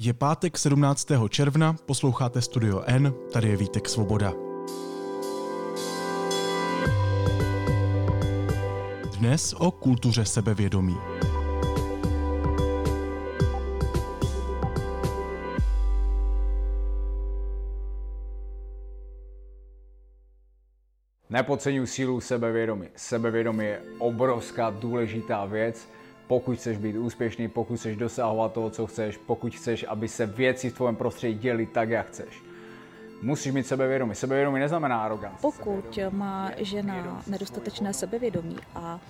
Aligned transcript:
Je 0.00 0.12
pátek 0.12 0.58
17. 0.58 1.08
června, 1.28 1.76
posloucháte 1.86 2.42
Studio 2.42 2.82
N, 2.86 3.14
tady 3.32 3.48
je 3.48 3.56
Vítek 3.56 3.88
Svoboda. 3.88 4.32
Dnes 9.18 9.54
o 9.58 9.70
kultuře 9.70 10.24
sebevědomí. 10.24 10.96
Nepodceňuj 21.30 21.86
sílu 21.86 22.20
sebevědomí. 22.20 22.88
Sebevědomí 22.96 23.64
je 23.64 23.82
obrovská 23.98 24.70
důležitá 24.70 25.44
věc, 25.44 25.88
pokud 26.28 26.56
chceš 26.58 26.78
být 26.78 26.96
úspěšný, 26.96 27.48
pokud 27.48 27.76
chceš 27.76 27.96
dosahovat 27.96 28.52
toho, 28.52 28.70
co 28.70 28.86
chceš, 28.86 29.16
pokud 29.16 29.54
chceš, 29.54 29.84
aby 29.88 30.08
se 30.08 30.26
věci 30.26 30.70
v 30.70 30.74
tvém 30.74 30.96
prostředí 30.96 31.38
děly 31.38 31.66
tak, 31.66 31.90
jak 31.90 32.06
chceš. 32.06 32.42
Musíš 33.22 33.52
mít 33.52 33.66
sebevědomí. 33.66 34.14
Sebevědomí 34.14 34.60
neznamená 34.60 35.02
arogance. 35.02 35.38
Pokud 35.42 35.98
má 36.10 36.50
žena 36.56 37.22
nedostatečné 37.26 37.94
sebevědomí 37.94 38.56
a 38.74 39.00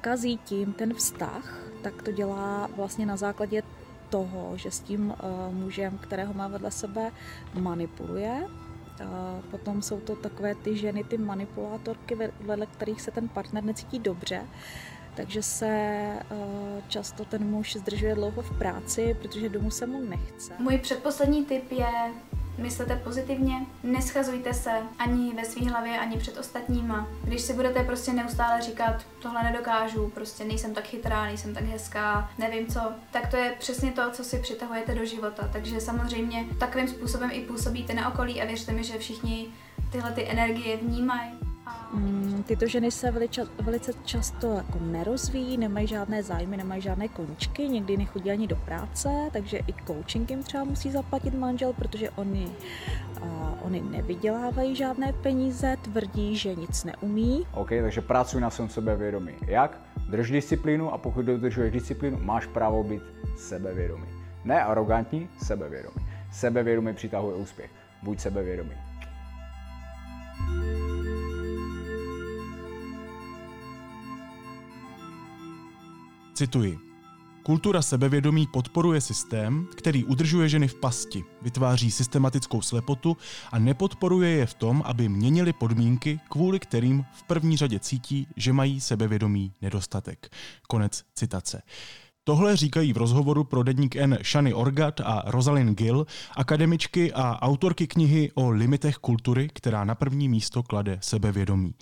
kazí 0.00 0.38
tím 0.44 0.72
ten 0.72 0.94
vztah, 0.94 1.58
tak 1.82 2.02
to 2.02 2.12
dělá 2.12 2.68
vlastně 2.76 3.06
na 3.06 3.16
základě 3.16 3.62
toho, 4.08 4.56
že 4.56 4.70
s 4.70 4.80
tím 4.80 5.08
uh, 5.10 5.54
mužem, 5.54 5.98
kterého 5.98 6.34
má 6.34 6.48
vedle 6.48 6.70
sebe, 6.70 7.10
manipuluje. 7.54 8.42
Uh, 8.42 9.06
potom 9.50 9.82
jsou 9.82 10.00
to 10.00 10.16
takové 10.16 10.54
ty 10.54 10.76
ženy, 10.76 11.04
ty 11.04 11.18
manipulátorky, 11.18 12.16
vedle 12.40 12.66
kterých 12.66 13.00
se 13.00 13.10
ten 13.10 13.28
partner 13.28 13.64
necítí 13.64 13.98
dobře, 13.98 14.42
takže 15.14 15.42
se 15.42 15.98
uh, 16.30 16.82
často 16.88 17.24
ten 17.24 17.50
muž 17.50 17.76
zdržuje 17.76 18.14
dlouho 18.14 18.42
v 18.42 18.58
práci, 18.58 19.16
protože 19.22 19.48
domů 19.48 19.70
se 19.70 19.86
mu 19.86 20.00
nechce. 20.00 20.52
Můj 20.58 20.78
předposlední 20.78 21.44
tip 21.44 21.72
je 21.72 22.12
myslete 22.58 22.96
pozitivně, 22.96 23.66
neschazujte 23.82 24.54
se 24.54 24.70
ani 24.98 25.34
ve 25.34 25.44
své 25.44 25.70
hlavě, 25.70 25.98
ani 25.98 26.16
před 26.16 26.38
ostatníma. 26.38 27.08
Když 27.24 27.40
si 27.40 27.52
budete 27.52 27.84
prostě 27.84 28.12
neustále 28.12 28.62
říkat, 28.62 29.06
tohle 29.22 29.42
nedokážu, 29.42 30.10
prostě 30.14 30.44
nejsem 30.44 30.74
tak 30.74 30.84
chytrá, 30.84 31.24
nejsem 31.24 31.54
tak 31.54 31.64
hezká, 31.64 32.30
nevím 32.38 32.66
co, 32.66 32.80
tak 33.10 33.30
to 33.30 33.36
je 33.36 33.54
přesně 33.58 33.92
to, 33.92 34.10
co 34.10 34.24
si 34.24 34.38
přitahujete 34.38 34.94
do 34.94 35.04
života. 35.04 35.48
Takže 35.52 35.80
samozřejmě 35.80 36.44
takovým 36.58 36.88
způsobem 36.88 37.30
i 37.32 37.40
působíte 37.40 37.94
na 37.94 38.08
okolí 38.08 38.42
a 38.42 38.46
věřte 38.46 38.72
mi, 38.72 38.84
že 38.84 38.98
všichni 38.98 39.48
tyhle 39.92 40.12
ty 40.12 40.28
energie 40.30 40.76
vnímají. 40.76 41.51
Mm, 41.92 42.42
tyto 42.42 42.66
ženy 42.66 42.90
se 42.90 43.10
velice, 43.60 43.92
často 44.04 44.52
jako 44.52 44.78
nerozvíjí, 44.80 45.58
nemají 45.58 45.86
žádné 45.86 46.22
zájmy, 46.22 46.56
nemají 46.56 46.82
žádné 46.82 47.08
koničky, 47.08 47.68
někdy 47.68 47.96
nechodí 47.96 48.30
ani 48.30 48.46
do 48.46 48.56
práce, 48.56 49.08
takže 49.32 49.58
i 49.58 49.74
coaching 49.86 50.30
jim 50.30 50.42
třeba 50.42 50.64
musí 50.64 50.90
zaplatit 50.90 51.34
manžel, 51.34 51.72
protože 51.72 52.10
oni, 52.10 52.50
uh, 53.22 53.28
oni 53.60 53.80
nevydělávají 53.80 54.76
žádné 54.76 55.12
peníze, 55.12 55.76
tvrdí, 55.82 56.36
že 56.36 56.54
nic 56.54 56.84
neumí. 56.84 57.46
OK, 57.54 57.68
takže 57.68 58.00
pracuj 58.00 58.40
na 58.40 58.50
svém 58.50 58.68
sebevědomí. 58.68 59.32
Jak? 59.46 59.80
Drž 60.10 60.30
disciplínu 60.30 60.92
a 60.92 60.98
pokud 60.98 61.24
dodržuješ 61.24 61.72
disciplínu, 61.72 62.18
máš 62.22 62.46
právo 62.46 62.84
být 62.84 63.02
sebevědomý. 63.36 64.06
Ne 64.44 64.64
arrogantní, 64.64 65.28
sebevědomý. 65.42 66.06
Sebevědomý 66.32 66.94
přitahuje 66.94 67.36
úspěch. 67.36 67.70
Buď 68.02 68.20
sebevědomý. 68.20 68.74
Cituji. 76.34 76.78
Kultura 77.42 77.82
sebevědomí 77.82 78.46
podporuje 78.46 79.00
systém, 79.00 79.68
který 79.76 80.04
udržuje 80.04 80.48
ženy 80.48 80.68
v 80.68 80.74
pasti, 80.74 81.24
vytváří 81.42 81.90
systematickou 81.90 82.62
slepotu 82.62 83.16
a 83.52 83.58
nepodporuje 83.58 84.30
je 84.30 84.46
v 84.46 84.54
tom, 84.54 84.82
aby 84.86 85.08
měnili 85.08 85.52
podmínky, 85.52 86.20
kvůli 86.28 86.60
kterým 86.60 87.04
v 87.12 87.22
první 87.22 87.56
řadě 87.56 87.78
cítí, 87.78 88.28
že 88.36 88.52
mají 88.52 88.80
sebevědomí 88.80 89.52
nedostatek. 89.62 90.32
Konec 90.68 91.04
citace. 91.14 91.62
Tohle 92.24 92.56
říkají 92.56 92.92
v 92.92 92.96
rozhovoru 92.96 93.44
pro 93.44 93.62
Deník 93.62 93.96
N 93.96 94.18
Shany 94.22 94.54
Orgat 94.54 95.00
a 95.00 95.22
Rosalind 95.26 95.78
Gill, 95.78 96.06
akademičky 96.36 97.12
a 97.12 97.42
autorky 97.42 97.86
knihy 97.86 98.30
o 98.34 98.50
limitech 98.50 98.96
kultury, 98.96 99.48
která 99.52 99.84
na 99.84 99.94
první 99.94 100.28
místo 100.28 100.62
klade 100.62 100.98
sebevědomí. 101.00 101.74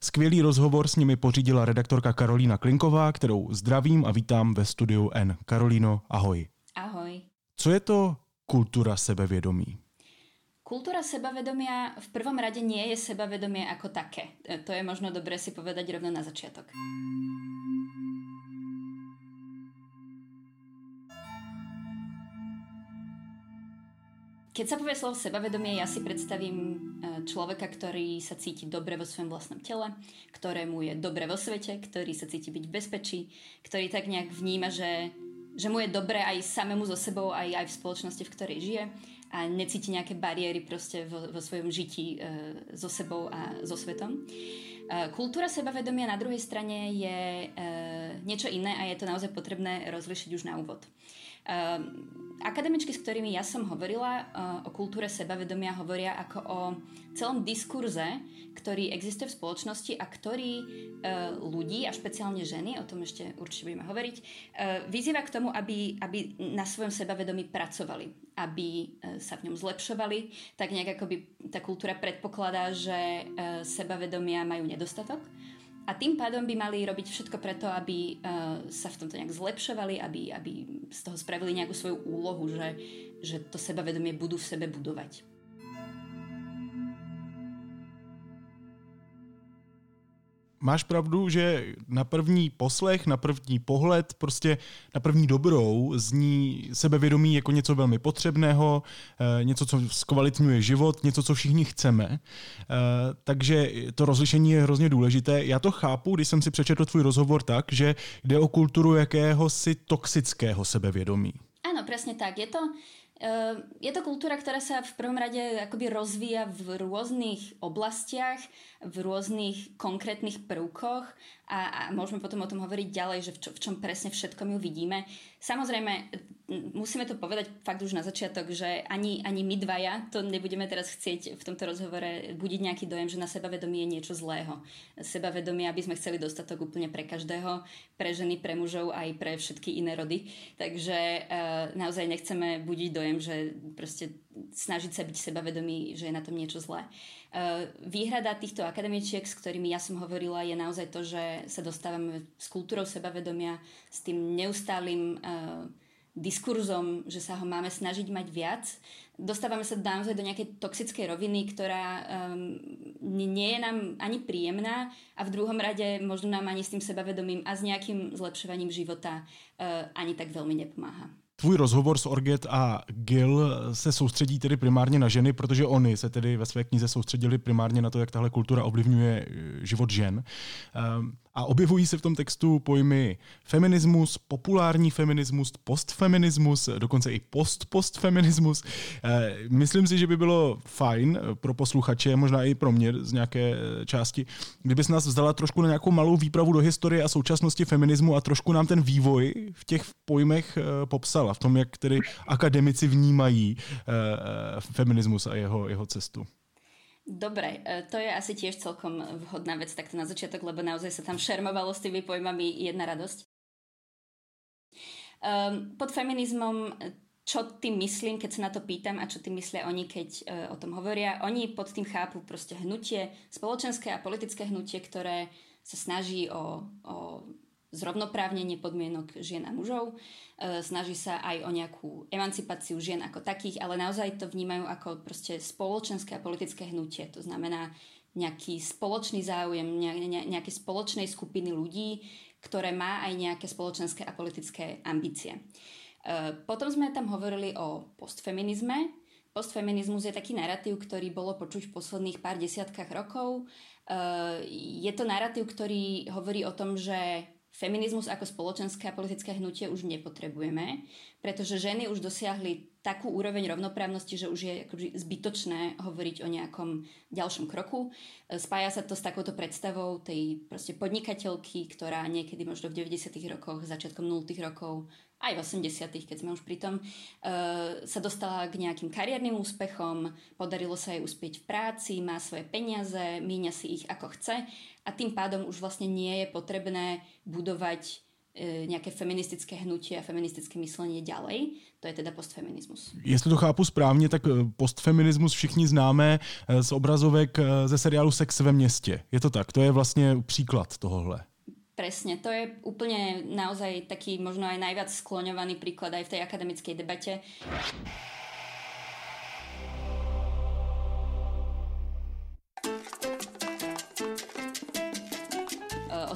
Skvělý 0.00 0.42
rozhovor 0.42 0.88
s 0.88 0.96
nimi 0.96 1.16
pořídila 1.16 1.64
redaktorka 1.64 2.12
Karolína 2.12 2.58
Klinková, 2.58 3.12
kterou 3.12 3.52
zdravím 3.52 4.04
a 4.04 4.12
vítám 4.12 4.54
ve 4.54 4.64
studiu 4.64 5.10
N. 5.14 5.36
Karolíno, 5.44 6.02
ahoj. 6.10 6.46
Ahoj. 6.74 7.22
Co 7.56 7.70
je 7.70 7.80
to 7.80 8.16
kultura 8.46 8.96
sebevědomí? 8.96 9.78
Kultúra 10.68 11.00
sebavedomia 11.00 11.96
v 11.96 12.08
prvom 12.12 12.36
rade 12.36 12.60
nie 12.60 12.92
je 12.92 12.96
sebavedomie 13.00 13.64
ako 13.72 13.88
také. 13.88 14.36
To 14.44 14.76
je 14.76 14.84
možno 14.84 15.08
dobré 15.08 15.40
si 15.40 15.56
povedať 15.56 15.96
rovno 15.96 16.12
na 16.12 16.20
začiatok. 16.20 16.68
Keď 24.58 24.66
sa 24.66 24.74
povie 24.74 24.98
slovo 24.98 25.14
sebavedomie, 25.14 25.78
ja 25.78 25.86
si 25.86 26.02
predstavím 26.02 26.58
e, 26.58 26.76
človeka, 27.22 27.70
ktorý 27.70 28.18
sa 28.18 28.34
cíti 28.34 28.66
dobre 28.66 28.98
vo 28.98 29.06
svojom 29.06 29.30
vlastnom 29.30 29.62
tele, 29.62 29.94
ktorému 30.34 30.82
je 30.82 30.94
dobre 30.98 31.30
vo 31.30 31.38
svete, 31.38 31.78
ktorý 31.78 32.10
sa 32.10 32.26
cíti 32.26 32.50
byť 32.50 32.64
v 32.66 32.74
bezpečí, 32.74 33.20
ktorý 33.62 33.86
tak 33.86 34.10
nejak 34.10 34.34
vníma, 34.34 34.66
že, 34.74 35.14
že 35.54 35.70
mu 35.70 35.78
je 35.78 35.94
dobre 35.94 36.18
aj 36.18 36.42
samému 36.42 36.90
so 36.90 36.98
sebou, 36.98 37.30
aj, 37.30 37.54
aj 37.54 37.66
v 37.70 37.76
spoločnosti, 37.78 38.24
v 38.26 38.34
ktorej 38.34 38.58
žije 38.58 38.84
a 39.30 39.46
necíti 39.46 39.94
nejaké 39.94 40.18
bariéry 40.18 40.66
proste 40.66 41.06
vo, 41.06 41.30
vo 41.30 41.38
svojom 41.38 41.70
žití 41.70 42.18
e, 42.18 42.74
so 42.74 42.90
sebou 42.90 43.30
a 43.30 43.62
so 43.62 43.78
svetom. 43.78 44.26
E, 44.90 45.06
kultúra 45.14 45.46
sebavedomia 45.46 46.10
na 46.10 46.18
druhej 46.18 46.42
strane 46.42 46.90
je 46.98 47.46
e, 47.46 47.48
niečo 48.26 48.50
iné 48.50 48.74
a 48.74 48.90
je 48.90 48.98
to 48.98 49.06
naozaj 49.06 49.30
potrebné 49.30 49.86
rozlišiť 49.94 50.30
už 50.34 50.50
na 50.50 50.58
úvod. 50.58 50.82
Uh, 50.82 51.27
akademičky, 52.38 52.94
s 52.94 53.02
ktorými 53.02 53.34
ja 53.34 53.42
som 53.42 53.66
hovorila 53.66 54.22
uh, 54.22 54.68
o 54.68 54.70
kultúre 54.70 55.10
sebavedomia, 55.10 55.74
hovoria 55.74 56.14
ako 56.22 56.38
o 56.46 56.58
celom 57.18 57.42
diskurze, 57.42 58.06
ktorý 58.54 58.94
existuje 58.94 59.30
v 59.30 59.36
spoločnosti 59.38 59.92
a 59.98 60.06
ktorý 60.06 60.52
uh, 60.62 61.34
ľudí, 61.34 61.82
a 61.86 61.94
špeciálne 61.94 62.46
ženy, 62.46 62.78
o 62.78 62.86
tom 62.86 63.02
ešte 63.02 63.34
určite 63.42 63.66
budeme 63.70 63.86
hovoriť, 63.86 64.16
uh, 64.18 64.86
vyzýva 64.86 65.26
k 65.26 65.34
tomu, 65.34 65.50
aby, 65.50 65.98
aby 65.98 66.38
na 66.54 66.62
svojom 66.62 66.94
sebavedomí 66.94 67.50
pracovali, 67.50 68.38
aby 68.38 69.02
sa 69.18 69.34
v 69.34 69.50
ňom 69.50 69.58
zlepšovali. 69.58 70.30
Tak 70.54 70.70
nejak 70.70 70.94
akoby 70.94 71.42
tá 71.50 71.58
kultúra 71.58 71.98
predpokladá, 71.98 72.70
že 72.70 73.26
sebavedomia 73.66 74.46
majú 74.46 74.62
nedostatok 74.62 75.18
a 75.88 75.96
tým 75.96 76.20
pádom 76.20 76.44
by 76.44 76.52
mali 76.52 76.84
robiť 76.84 77.06
všetko 77.08 77.40
preto, 77.40 77.64
aby 77.64 78.20
uh, 78.20 78.68
sa 78.68 78.92
v 78.92 78.98
tomto 79.00 79.16
nejak 79.16 79.32
zlepšovali, 79.32 79.96
aby, 80.04 80.36
aby 80.36 80.52
z 80.92 81.00
toho 81.00 81.16
spravili 81.16 81.56
nejakú 81.56 81.72
svoju 81.72 82.04
úlohu, 82.04 82.44
že, 82.44 82.76
že 83.24 83.40
to 83.48 83.56
sebavedomie 83.56 84.12
budú 84.12 84.36
v 84.36 84.48
sebe 84.52 84.68
budovať. 84.68 85.24
Máš 90.60 90.82
pravdu, 90.82 91.28
že 91.28 91.74
na 91.88 92.04
první 92.04 92.50
poslech, 92.50 93.06
na 93.06 93.16
první 93.16 93.58
pohled, 93.58 94.14
prostě 94.14 94.58
na 94.94 95.00
první 95.00 95.26
dobrou 95.26 95.92
zní 95.96 96.70
sebevědomí 96.72 97.34
jako 97.34 97.52
něco 97.52 97.74
velmi 97.74 97.98
potřebného, 97.98 98.82
eh, 99.20 99.44
něco, 99.44 99.66
co 99.66 99.80
zkvalitňuje 99.88 100.62
život, 100.62 101.04
něco, 101.04 101.22
co 101.22 101.34
všichni 101.34 101.64
chceme. 101.64 102.08
Eh, 102.10 102.66
takže 103.24 103.72
to 103.94 104.04
rozlišení 104.04 104.50
je 104.50 104.62
hrozně 104.62 104.88
důležité. 104.88 105.44
Já 105.44 105.58
to 105.58 105.70
chápu, 105.70 106.16
když 106.16 106.28
jsem 106.28 106.42
si 106.42 106.50
přečetl 106.50 106.84
tvůj 106.84 107.02
rozhovor 107.02 107.42
tak, 107.42 107.64
že 107.72 107.94
jde 108.24 108.38
o 108.38 108.48
kulturu 108.48 108.94
jakéhosi 108.94 109.74
toxického 109.74 110.64
sebevědomí. 110.64 111.32
Áno, 111.68 111.84
presne 111.84 112.14
tak. 112.14 112.38
Je 112.38 112.46
to, 112.46 112.58
je 113.82 113.90
to 113.90 114.00
kultúra, 114.06 114.38
ktorá 114.38 114.62
sa 114.62 114.78
v 114.78 114.94
prvom 114.94 115.18
rade 115.18 115.58
akoby 115.58 115.90
rozvíja 115.90 116.46
v 116.46 116.78
rôznych 116.78 117.58
oblastiach 117.58 118.38
v 118.78 118.94
rôznych 119.02 119.74
konkrétnych 119.74 120.46
prvkoch 120.46 121.02
a, 121.48 121.60
a 121.68 121.82
môžeme 121.96 122.20
potom 122.20 122.44
o 122.44 122.50
tom 122.50 122.60
hovoriť 122.60 122.88
ďalej, 122.92 123.18
že 123.24 123.32
v, 123.32 123.38
čo, 123.40 123.50
v 123.56 123.62
čom 123.64 123.74
presne 123.80 124.12
všetkom 124.12 124.52
ju 124.52 124.58
vidíme. 124.60 125.08
Samozrejme, 125.40 126.12
musíme 126.76 127.04
to 127.04 127.16
povedať 127.16 127.48
fakt 127.64 127.84
už 127.84 127.92
na 127.92 128.00
začiatok, 128.00 128.52
že 128.52 128.84
ani, 128.88 129.20
ani 129.24 129.44
my 129.44 129.56
dvaja 129.60 130.08
to 130.08 130.24
nebudeme 130.24 130.64
teraz 130.64 130.92
chcieť 130.92 131.36
v 131.36 131.42
tomto 131.44 131.68
rozhovore 131.68 132.32
budiť 132.36 132.60
nejaký 132.64 132.84
dojem, 132.88 133.08
že 133.08 133.20
na 133.20 133.28
sebavedomie 133.28 133.84
je 133.84 133.92
niečo 133.96 134.12
zlého. 134.16 134.60
Sebavedomie, 134.96 135.68
aby 135.68 135.84
sme 135.84 135.96
chceli 135.96 136.16
dostatok 136.16 136.64
úplne 136.64 136.88
pre 136.88 137.04
každého, 137.04 137.64
pre 138.00 138.16
ženy, 138.16 138.40
pre 138.40 138.56
mužov, 138.56 138.92
aj 138.92 139.08
pre 139.20 139.36
všetky 139.36 139.76
iné 139.76 139.92
rody. 139.92 140.28
Takže 140.56 140.96
e, 140.96 141.20
naozaj 141.76 142.08
nechceme 142.08 142.64
budiť 142.64 142.90
dojem, 142.92 143.18
že 143.20 143.34
proste 143.76 144.16
snažiť 144.52 144.92
sa 144.94 145.02
byť 145.04 145.16
sebavedomý, 145.16 145.96
že 145.98 146.08
je 146.08 146.16
na 146.16 146.24
tom 146.24 146.36
niečo 146.36 146.62
zlé. 146.62 146.84
Eh, 147.28 147.68
výhrada 147.84 148.32
týchto 148.38 148.64
akademičiek, 148.64 149.26
s 149.26 149.36
ktorými 149.36 149.68
ja 149.68 149.82
som 149.82 150.00
hovorila, 150.00 150.46
je 150.46 150.56
naozaj 150.56 150.88
to, 150.88 151.04
že 151.04 151.44
sa 151.50 151.60
dostávame 151.60 152.24
s 152.40 152.48
kultúrou 152.48 152.88
sebavedomia, 152.88 153.60
s 153.92 154.00
tým 154.00 154.32
neustálým 154.32 155.20
eh, 155.20 155.88
diskurzom, 156.18 157.06
že 157.06 157.22
sa 157.22 157.38
ho 157.38 157.46
máme 157.46 157.70
snažiť 157.70 158.10
mať 158.10 158.26
viac. 158.28 158.64
Dostávame 159.18 159.62
sa 159.62 159.78
naozaj 159.78 160.14
do 160.14 160.26
nejakej 160.26 160.62
toxickej 160.62 161.10
roviny, 161.10 161.50
ktorá 161.50 162.06
um, 162.30 162.54
nie 163.02 163.50
je 163.54 163.58
nám 163.58 163.98
ani 163.98 164.22
príjemná 164.22 164.94
a 165.18 165.22
v 165.26 165.32
druhom 165.34 165.58
rade 165.58 165.98
možno 166.02 166.30
nám 166.30 166.46
ani 166.46 166.62
s 166.62 166.70
tým 166.70 166.82
sebavedomím 166.82 167.42
a 167.42 167.54
s 167.58 167.66
nejakým 167.66 168.14
zlepšovaním 168.14 168.70
života 168.70 169.22
uh, 169.22 169.90
ani 169.98 170.14
tak 170.14 170.30
veľmi 170.30 170.54
nepomáha. 170.62 171.10
Tvůj 171.40 171.56
rozhovor 171.56 171.98
s 171.98 172.06
Orget 172.06 172.46
a 172.50 172.82
Gil 172.88 173.60
se 173.72 173.92
soustředí 173.92 174.38
tedy 174.38 174.56
primárně 174.56 174.98
na 174.98 175.08
ženy, 175.08 175.32
protože 175.32 175.66
oni 175.66 175.96
se 175.96 176.10
tedy 176.10 176.36
ve 176.36 176.46
své 176.46 176.64
knize 176.64 176.88
soustředili 176.88 177.38
primárně 177.38 177.82
na 177.82 177.90
to, 177.90 177.98
jak 177.98 178.10
tahle 178.10 178.30
kultura 178.30 178.64
ovlivňuje 178.64 179.26
život 179.62 179.90
žen. 179.90 180.24
Um, 180.98 181.12
a 181.38 181.44
objevují 181.44 181.86
se 181.86 181.98
v 181.98 182.02
tom 182.02 182.14
textu 182.14 182.58
pojmy 182.58 183.18
feminismus, 183.44 184.18
populární 184.18 184.90
feminismus, 184.90 185.52
postfeminismus, 185.64 186.68
dokonce 186.78 187.12
i 187.12 187.20
post-postfeminismus. 187.20 188.62
Eh, 189.04 189.36
myslím 189.48 189.86
si, 189.86 189.98
že 189.98 190.06
by 190.06 190.16
bylo 190.16 190.58
fajn 190.66 191.18
pro 191.34 191.54
posluchače, 191.54 192.16
možná 192.16 192.44
i 192.44 192.54
pro 192.54 192.72
mě 192.72 192.92
z 192.92 193.12
nějaké 193.12 193.54
části, 193.84 194.26
kdybys 194.62 194.88
nás 194.88 195.06
vzala 195.06 195.32
trošku 195.32 195.62
na 195.62 195.68
nějakou 195.68 195.90
malou 195.90 196.16
výpravu 196.16 196.52
do 196.52 196.58
historie 196.58 197.02
a 197.02 197.08
současnosti 197.08 197.64
feminismu 197.64 198.16
a 198.16 198.20
trošku 198.20 198.52
nám 198.52 198.66
ten 198.66 198.82
vývoj 198.82 199.34
v 199.52 199.64
těch 199.64 199.82
pojmech 200.04 200.56
eh, 200.56 200.86
popsala, 200.86 201.34
v 201.34 201.38
tom, 201.38 201.56
jak 201.56 201.78
tedy 201.78 201.98
akademici 202.28 202.86
vnímají 202.86 203.56
eh, 203.58 204.60
feminismus 204.60 205.26
a 205.26 205.34
jeho, 205.34 205.68
jeho 205.68 205.86
cestu. 205.86 206.26
Dobre, 207.08 207.64
e, 207.64 207.88
to 207.88 207.96
je 207.96 208.12
asi 208.12 208.36
tiež 208.36 208.60
celkom 208.60 209.00
vhodná 209.24 209.56
vec 209.56 209.72
takto 209.72 209.96
na 209.96 210.04
začiatok, 210.04 210.44
lebo 210.44 210.60
naozaj 210.60 210.92
sa 210.92 211.00
tam 211.00 211.16
šermovalo 211.16 211.72
s 211.72 211.80
tými 211.80 212.04
pojmami 212.04 212.68
jedna 212.68 212.84
radosť. 212.84 213.24
Um, 215.18 215.74
pod 215.80 215.88
feminizmom, 215.88 216.76
čo 217.24 217.48
tým 217.58 217.80
myslím, 217.80 218.20
keď 218.20 218.30
sa 218.30 218.44
na 218.44 218.50
to 218.52 218.60
pýtam 218.60 219.00
a 219.00 219.08
čo 219.08 219.24
tým 219.24 219.40
myslia 219.40 219.64
oni, 219.64 219.88
keď 219.88 220.08
uh, 220.28 220.46
o 220.52 220.60
tom 220.60 220.76
hovoria, 220.76 221.24
oni 221.24 221.48
pod 221.56 221.72
tým 221.72 221.88
chápu 221.88 222.20
proste 222.28 222.54
hnutie, 222.60 223.08
spoločenské 223.32 223.88
a 223.88 224.04
politické 224.04 224.44
hnutie, 224.44 224.78
ktoré 224.78 225.32
sa 225.64 225.80
snaží 225.80 226.28
o, 226.28 226.68
o 226.84 227.24
zrovnoprávnenie 227.68 228.56
podmienok 228.56 229.20
žien 229.20 229.44
a 229.44 229.52
mužov. 229.52 230.00
E, 230.40 230.64
snaží 230.64 230.96
sa 230.96 231.20
aj 231.20 231.44
o 231.44 231.50
nejakú 231.52 231.90
emancipáciu 232.08 232.80
žien 232.80 233.04
ako 233.04 233.20
takých, 233.20 233.60
ale 233.60 233.76
naozaj 233.76 234.16
to 234.16 234.26
vnímajú 234.28 234.64
ako 234.64 234.88
proste 235.04 235.36
spoločenské 235.36 236.16
a 236.16 236.24
politické 236.24 236.64
hnutie. 236.72 237.12
To 237.12 237.20
znamená 237.20 237.72
nejaký 238.16 238.56
spoločný 238.58 239.20
záujem, 239.20 239.68
nejaké 240.08 240.48
spoločnej 240.48 241.06
skupiny 241.06 241.52
ľudí, 241.52 242.02
ktoré 242.40 242.72
má 242.72 243.04
aj 243.04 243.12
nejaké 243.14 243.46
spoločenské 243.46 244.02
a 244.08 244.16
politické 244.16 244.80
ambície. 244.88 245.36
E, 245.36 245.40
potom 246.48 246.72
sme 246.72 246.88
tam 246.88 247.12
hovorili 247.12 247.52
o 247.52 247.92
postfeminizme. 248.00 248.96
Postfeminizmus 249.36 250.08
je 250.08 250.16
taký 250.16 250.32
narratív, 250.32 250.80
ktorý 250.80 251.12
bolo 251.12 251.36
počuť 251.36 251.68
v 251.68 251.74
posledných 251.76 252.18
pár 252.24 252.40
desiatkách 252.40 252.90
rokov. 252.96 253.44
E, 253.84 253.92
je 254.80 254.92
to 254.96 255.04
narratív, 255.04 255.44
ktorý 255.52 256.08
hovorí 256.16 256.48
o 256.48 256.56
tom, 256.56 256.80
že 256.80 257.28
feminizmus 257.58 258.06
ako 258.06 258.22
spoločenské 258.22 258.86
a 258.86 258.94
politické 258.94 259.34
hnutie 259.34 259.66
už 259.66 259.82
nepotrebujeme, 259.82 260.86
pretože 261.18 261.58
ženy 261.58 261.90
už 261.90 261.98
dosiahli 261.98 262.70
takú 262.82 263.10
úroveň 263.10 263.50
rovnoprávnosti, 263.50 264.14
že 264.16 264.30
už 264.30 264.40
je 264.40 264.54
zbytočné 264.96 265.82
hovoriť 265.82 266.22
o 266.22 266.28
nejakom 266.30 266.86
ďalšom 267.10 267.50
kroku. 267.50 267.90
Spája 268.30 268.70
sa 268.70 268.82
to 268.86 268.94
s 268.94 269.04
takouto 269.04 269.34
predstavou 269.34 269.98
tej 269.98 270.46
proste 270.46 270.78
podnikateľky, 270.78 271.68
ktorá 271.74 272.06
niekedy 272.06 272.46
možno 272.46 272.70
v 272.70 272.86
90. 272.86 273.18
rokoch, 273.34 273.66
začiatkom 273.66 274.06
0. 274.06 274.24
rokov 274.40 274.86
aj 275.18 275.34
v 275.34 275.42
80 275.42 276.06
keď 276.06 276.16
sme 276.22 276.34
už 276.34 276.46
pri 276.46 276.56
tom, 276.62 276.78
uh, 276.78 277.82
sa 277.82 277.98
dostala 277.98 278.46
k 278.46 278.62
nejakým 278.62 278.86
kariérnym 278.86 279.34
úspechom, 279.34 280.14
podarilo 280.38 280.78
sa 280.78 280.94
jej 280.94 281.02
uspieť 281.02 281.42
v 281.42 281.46
práci, 281.46 281.92
má 281.98 282.22
svoje 282.22 282.46
peniaze, 282.46 283.18
míňa 283.18 283.50
si 283.50 283.82
ich 283.82 283.84
ako 283.90 284.14
chce 284.14 284.46
a 284.86 284.88
tým 284.94 285.12
pádom 285.12 285.44
už 285.50 285.58
vlastne 285.58 285.90
nie 285.90 286.22
je 286.22 286.26
potrebné 286.30 287.02
budovať 287.26 288.07
uh, 288.38 288.66
nějaké 288.66 288.90
feministické 288.90 289.56
hnutie 289.56 289.98
a 289.98 290.02
feministické 290.02 290.58
myslenie 290.58 291.02
ďalej. 291.02 291.50
To 291.80 291.86
je 291.86 291.92
teda 291.92 292.10
postfeminismus. 292.10 292.94
Jestli 293.04 293.30
to 293.30 293.36
chápu 293.36 293.64
správně, 293.64 294.08
tak 294.08 294.26
e, 294.26 294.30
postfeminismus 294.56 295.32
všichni 295.32 295.66
známe 295.66 296.18
e, 296.48 296.62
z 296.62 296.72
obrazovek 296.72 297.38
ze 297.66 297.78
seriálu 297.78 298.10
Sex 298.10 298.40
ve 298.40 298.52
městě. 298.52 299.00
Je 299.12 299.20
to 299.20 299.30
tak? 299.30 299.52
To 299.52 299.62
je 299.62 299.70
vlastně 299.70 300.16
příklad 300.26 300.78
tohohle. 300.78 301.24
Presne, 301.78 302.18
to 302.18 302.26
je 302.26 302.58
úplne 302.66 303.22
naozaj 303.38 303.86
taký 303.86 304.18
možno 304.18 304.50
aj 304.50 304.58
najviac 304.58 304.90
skloňovaný 304.90 305.62
príklad 305.62 305.94
aj 305.94 306.10
v 306.10 306.12
tej 306.18 306.20
akademickej 306.26 306.74
debate. 306.74 307.22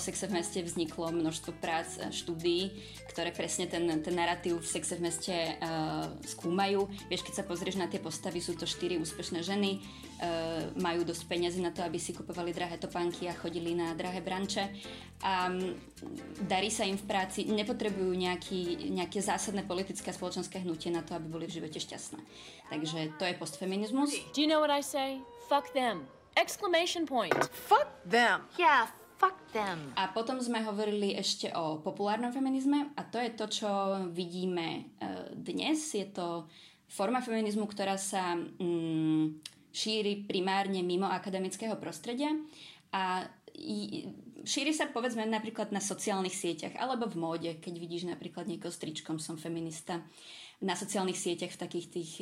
Sexe 0.03 0.27
v 0.27 0.43
meste 0.43 0.59
vzniklo 0.59 1.15
množstvo 1.15 1.55
prác, 1.63 2.03
štúdií, 2.11 2.75
ktoré 3.07 3.31
presne 3.31 3.71
ten, 3.71 3.87
ten 4.03 4.15
narratív 4.19 4.59
v 4.59 4.67
sexe 4.67 4.99
v 4.99 5.07
meste 5.07 5.31
uh, 5.31 6.11
skúmajú. 6.27 6.91
Vieš, 7.07 7.23
keď 7.23 7.35
sa 7.39 7.45
pozrieš 7.47 7.79
na 7.79 7.87
tie 7.87 8.03
postavy, 8.03 8.43
sú 8.43 8.59
to 8.59 8.67
štyri 8.67 8.99
úspešné 8.99 9.47
ženy, 9.47 9.79
uh, 9.79 10.75
majú 10.83 11.07
dosť 11.07 11.23
peniazy 11.31 11.63
na 11.63 11.71
to, 11.71 11.87
aby 11.87 12.03
si 12.03 12.11
kupovali 12.11 12.51
drahé 12.51 12.83
topánky 12.83 13.31
a 13.31 13.39
chodili 13.39 13.79
na 13.79 13.95
drahé 13.95 14.19
branče 14.19 14.67
a 15.23 15.47
um, 15.47 15.79
darí 16.51 16.67
sa 16.67 16.83
im 16.83 16.99
v 16.99 17.07
práci, 17.07 17.47
nepotrebujú 17.47 18.11
nejaký, 18.11 18.91
nejaké 18.91 19.23
zásadné 19.23 19.63
politické 19.63 20.11
a 20.11 20.17
spoločenské 20.17 20.59
hnutie 20.67 20.91
na 20.91 21.07
to, 21.07 21.15
aby 21.15 21.31
boli 21.31 21.47
v 21.47 21.63
živote 21.63 21.79
šťastné. 21.79 22.21
Takže 22.75 22.99
to 23.21 23.25
je 23.31 23.35
postfeminizmus. 23.39 24.11
Do 24.35 24.43
you 24.43 24.51
know 24.51 24.59
what 24.59 24.75
I 24.75 24.83
say? 24.83 25.23
Fuck 25.47 25.71
them. 25.77 26.11
Exclamation 26.35 27.05
point. 27.05 27.37
Fuck 27.53 27.93
them. 28.09 28.49
Yeah, 28.57 28.89
Fuck 29.23 29.55
them. 29.55 29.95
A 29.95 30.11
potom 30.11 30.43
sme 30.43 30.67
hovorili 30.67 31.15
ešte 31.15 31.55
o 31.55 31.79
populárnom 31.79 32.35
feminizme 32.35 32.91
a 32.99 33.07
to 33.07 33.23
je 33.23 33.31
to, 33.39 33.47
čo 33.47 33.71
vidíme 34.11 34.91
uh, 34.99 35.31
dnes. 35.31 35.79
Je 35.95 36.11
to 36.11 36.51
forma 36.91 37.23
feminizmu, 37.23 37.71
ktorá 37.71 37.95
sa 37.95 38.35
mm, 38.35 39.39
šíri 39.71 40.27
primárne 40.27 40.83
mimo 40.83 41.07
akademického 41.07 41.79
prostredia 41.79 42.35
a 42.91 43.31
šíri 44.43 44.75
sa 44.75 44.91
povedzme 44.91 45.23
napríklad 45.31 45.71
na 45.71 45.79
sociálnych 45.79 46.35
sieťach 46.35 46.75
alebo 46.75 47.07
v 47.07 47.17
móde, 47.23 47.51
keď 47.63 47.75
vidíš 47.79 48.11
napríklad 48.11 48.51
niekoho 48.51 48.75
s 48.75 48.83
tričkom 48.83 49.23
som 49.23 49.39
feminista 49.39 50.03
na 50.59 50.75
sociálnych 50.75 51.17
sieťach 51.17 51.55
v 51.55 51.63
takých 51.63 51.87
tých, 51.95 52.13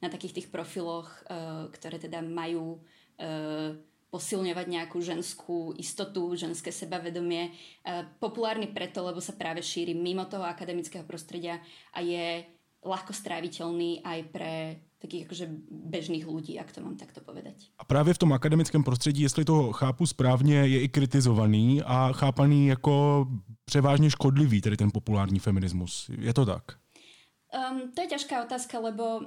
na 0.00 0.08
takých 0.08 0.40
tých 0.40 0.48
profiloch, 0.48 1.20
uh, 1.28 1.68
ktoré 1.68 2.00
teda 2.00 2.24
majú 2.24 2.80
posilňovať 4.14 4.66
nejakú 4.70 5.02
ženskú 5.02 5.74
istotu, 5.74 6.38
ženské 6.38 6.70
sebavedomie. 6.70 7.50
E, 7.50 8.06
populárny 8.22 8.70
preto, 8.70 9.02
lebo 9.02 9.18
sa 9.18 9.34
práve 9.34 9.58
šíri 9.58 9.90
mimo 9.90 10.22
toho 10.30 10.46
akademického 10.46 11.02
prostredia 11.02 11.58
a 11.90 11.98
je 11.98 12.46
ľahko 12.86 13.10
stráviteľný 13.10 14.06
aj 14.06 14.20
pre 14.30 14.52
takých 15.02 15.26
akože 15.26 15.46
bežných 15.90 16.24
ľudí, 16.24 16.56
ak 16.62 16.70
to 16.70 16.80
mám 16.80 16.96
takto 16.96 17.20
povedať. 17.20 17.74
A 17.78 17.84
právě 17.84 18.14
v 18.14 18.18
tom 18.18 18.32
akademickém 18.32 18.84
prostředí, 18.84 19.22
jestli 19.22 19.44
to 19.44 19.72
chápu 19.72 20.06
správně, 20.06 20.54
je 20.54 20.80
i 20.80 20.88
kritizovaný 20.88 21.82
a 21.82 22.12
chápaný 22.12 22.66
jako 22.66 23.26
převážně 23.64 24.10
škodlivý, 24.10 24.60
tedy 24.60 24.76
ten 24.76 24.90
populární 24.90 25.38
feminismus. 25.38 26.10
Je 26.18 26.34
to 26.34 26.46
tak? 26.46 26.62
Um, 27.54 27.92
to 27.94 28.00
je 28.02 28.06
ťažká 28.06 28.44
otázka, 28.44 28.78
lebo 28.78 29.20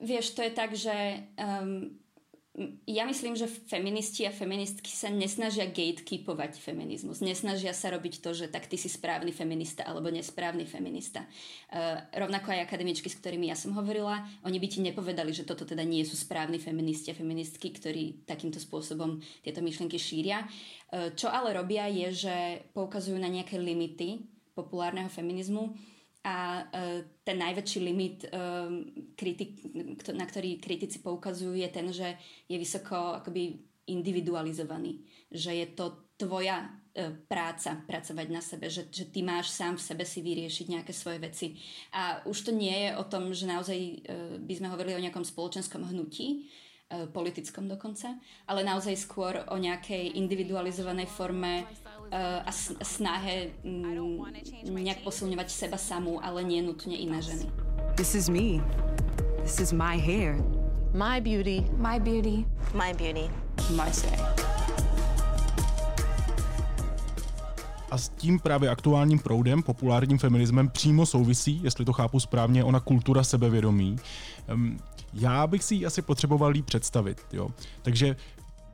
vieš, 0.00 0.30
to 0.30 0.42
je 0.42 0.50
tak, 0.50 0.76
že 0.76 1.22
um, 1.36 1.96
ja 2.82 3.06
myslím, 3.06 3.38
že 3.38 3.46
feministi 3.46 4.26
a 4.26 4.34
feministky 4.34 4.90
sa 4.90 5.06
nesnažia 5.06 5.70
gatekeepovať 5.70 6.58
feminizmus. 6.58 7.22
Nesnažia 7.22 7.70
sa 7.70 7.94
robiť 7.94 8.18
to, 8.18 8.34
že 8.34 8.50
tak 8.50 8.66
ty 8.66 8.74
si 8.74 8.90
správny 8.90 9.30
feminista 9.30 9.86
alebo 9.86 10.10
nesprávny 10.10 10.66
feminista. 10.66 11.30
Uh, 11.70 12.02
rovnako 12.10 12.50
aj 12.50 12.66
akademičky, 12.66 13.06
s 13.06 13.22
ktorými 13.22 13.46
ja 13.46 13.56
som 13.56 13.70
hovorila, 13.78 14.26
oni 14.42 14.58
by 14.58 14.66
ti 14.66 14.82
nepovedali, 14.82 15.30
že 15.30 15.46
toto 15.46 15.62
teda 15.62 15.86
nie 15.86 16.02
sú 16.02 16.18
správni 16.18 16.58
feministi 16.58 17.14
a 17.14 17.18
feministky, 17.18 17.70
ktorí 17.70 18.26
takýmto 18.26 18.58
spôsobom 18.58 19.22
tieto 19.46 19.62
myšlienky 19.62 19.94
šíria. 19.94 20.42
Uh, 20.90 21.14
čo 21.14 21.30
ale 21.30 21.54
robia 21.54 21.86
je, 21.86 22.26
že 22.26 22.36
poukazujú 22.74 23.14
na 23.14 23.30
nejaké 23.30 23.62
limity 23.62 24.26
populárneho 24.58 25.06
feminizmu 25.06 25.70
a 26.20 26.64
uh, 26.68 27.00
ten 27.24 27.36
najväčší 27.40 27.78
limit, 27.80 28.28
kritik, 29.16 29.64
na 30.12 30.28
ktorý 30.28 30.60
kritici 30.60 31.00
poukazujú, 31.00 31.56
je 31.56 31.68
ten, 31.72 31.88
že 31.88 32.16
je 32.44 32.56
vysoko 32.60 33.16
akoby 33.20 33.56
individualizovaný. 33.88 35.00
Že 35.32 35.50
je 35.64 35.66
to 35.72 35.86
tvoja 36.20 36.68
uh, 36.68 37.14
práca 37.24 37.80
pracovať 37.88 38.26
na 38.28 38.44
sebe, 38.44 38.68
že, 38.68 38.92
že 38.92 39.08
ty 39.08 39.24
máš 39.24 39.52
sám 39.54 39.80
v 39.80 39.86
sebe 39.88 40.04
si 40.04 40.20
vyriešiť 40.20 40.66
nejaké 40.68 40.92
svoje 40.92 41.18
veci. 41.24 41.56
A 41.96 42.20
už 42.28 42.48
to 42.48 42.52
nie 42.52 42.88
je 42.88 42.90
o 43.00 43.04
tom, 43.08 43.32
že 43.32 43.48
naozaj 43.48 43.78
by 44.44 44.54
sme 44.56 44.68
hovorili 44.68 45.00
o 45.00 45.04
nejakom 45.08 45.24
spoločenskom 45.24 45.88
hnutí, 45.88 46.52
politickom 46.90 47.70
dokonca, 47.70 48.18
ale 48.50 48.66
naozaj 48.66 48.98
skôr 48.98 49.38
o 49.54 49.56
nejakej 49.56 50.18
individualizovanej 50.18 51.06
forme 51.06 51.62
a 52.12 52.50
snahe 52.82 53.54
mm, 53.64 54.26
nejak 54.70 55.06
posilňovať 55.06 55.48
seba 55.50 55.78
samú, 55.78 56.18
ale 56.18 56.42
nie 56.42 56.58
nutne 56.62 56.98
iné 56.98 57.22
ženy. 57.22 57.46
This 57.94 58.14
is 58.14 58.26
me. 58.26 58.58
This 59.42 59.62
is 59.62 59.70
my 59.70 59.94
hair. 59.94 60.42
My 60.94 61.22
beauty. 61.22 61.62
My 61.78 62.02
beauty. 62.02 62.46
My 62.74 62.90
beauty. 62.94 63.30
My 63.70 63.90
say. 63.94 64.18
A 67.90 67.98
s 67.98 68.08
tím 68.08 68.38
právě 68.38 68.70
aktuálním 68.70 69.18
proudem, 69.18 69.62
populárním 69.62 70.18
feminismem 70.18 70.68
přímo 70.68 71.06
souvisí, 71.06 71.60
jestli 71.62 71.84
to 71.84 71.92
chápu 71.92 72.20
správně, 72.20 72.64
ona 72.64 72.80
kultura 72.80 73.24
sebevědomí. 73.24 73.96
Já 75.14 75.46
bych 75.46 75.64
si 75.64 75.74
ji 75.74 75.86
asi 75.86 76.02
potřeboval 76.02 76.50
líp 76.50 76.64
představit. 76.64 77.20
Jo? 77.32 77.48
Takže 77.82 78.16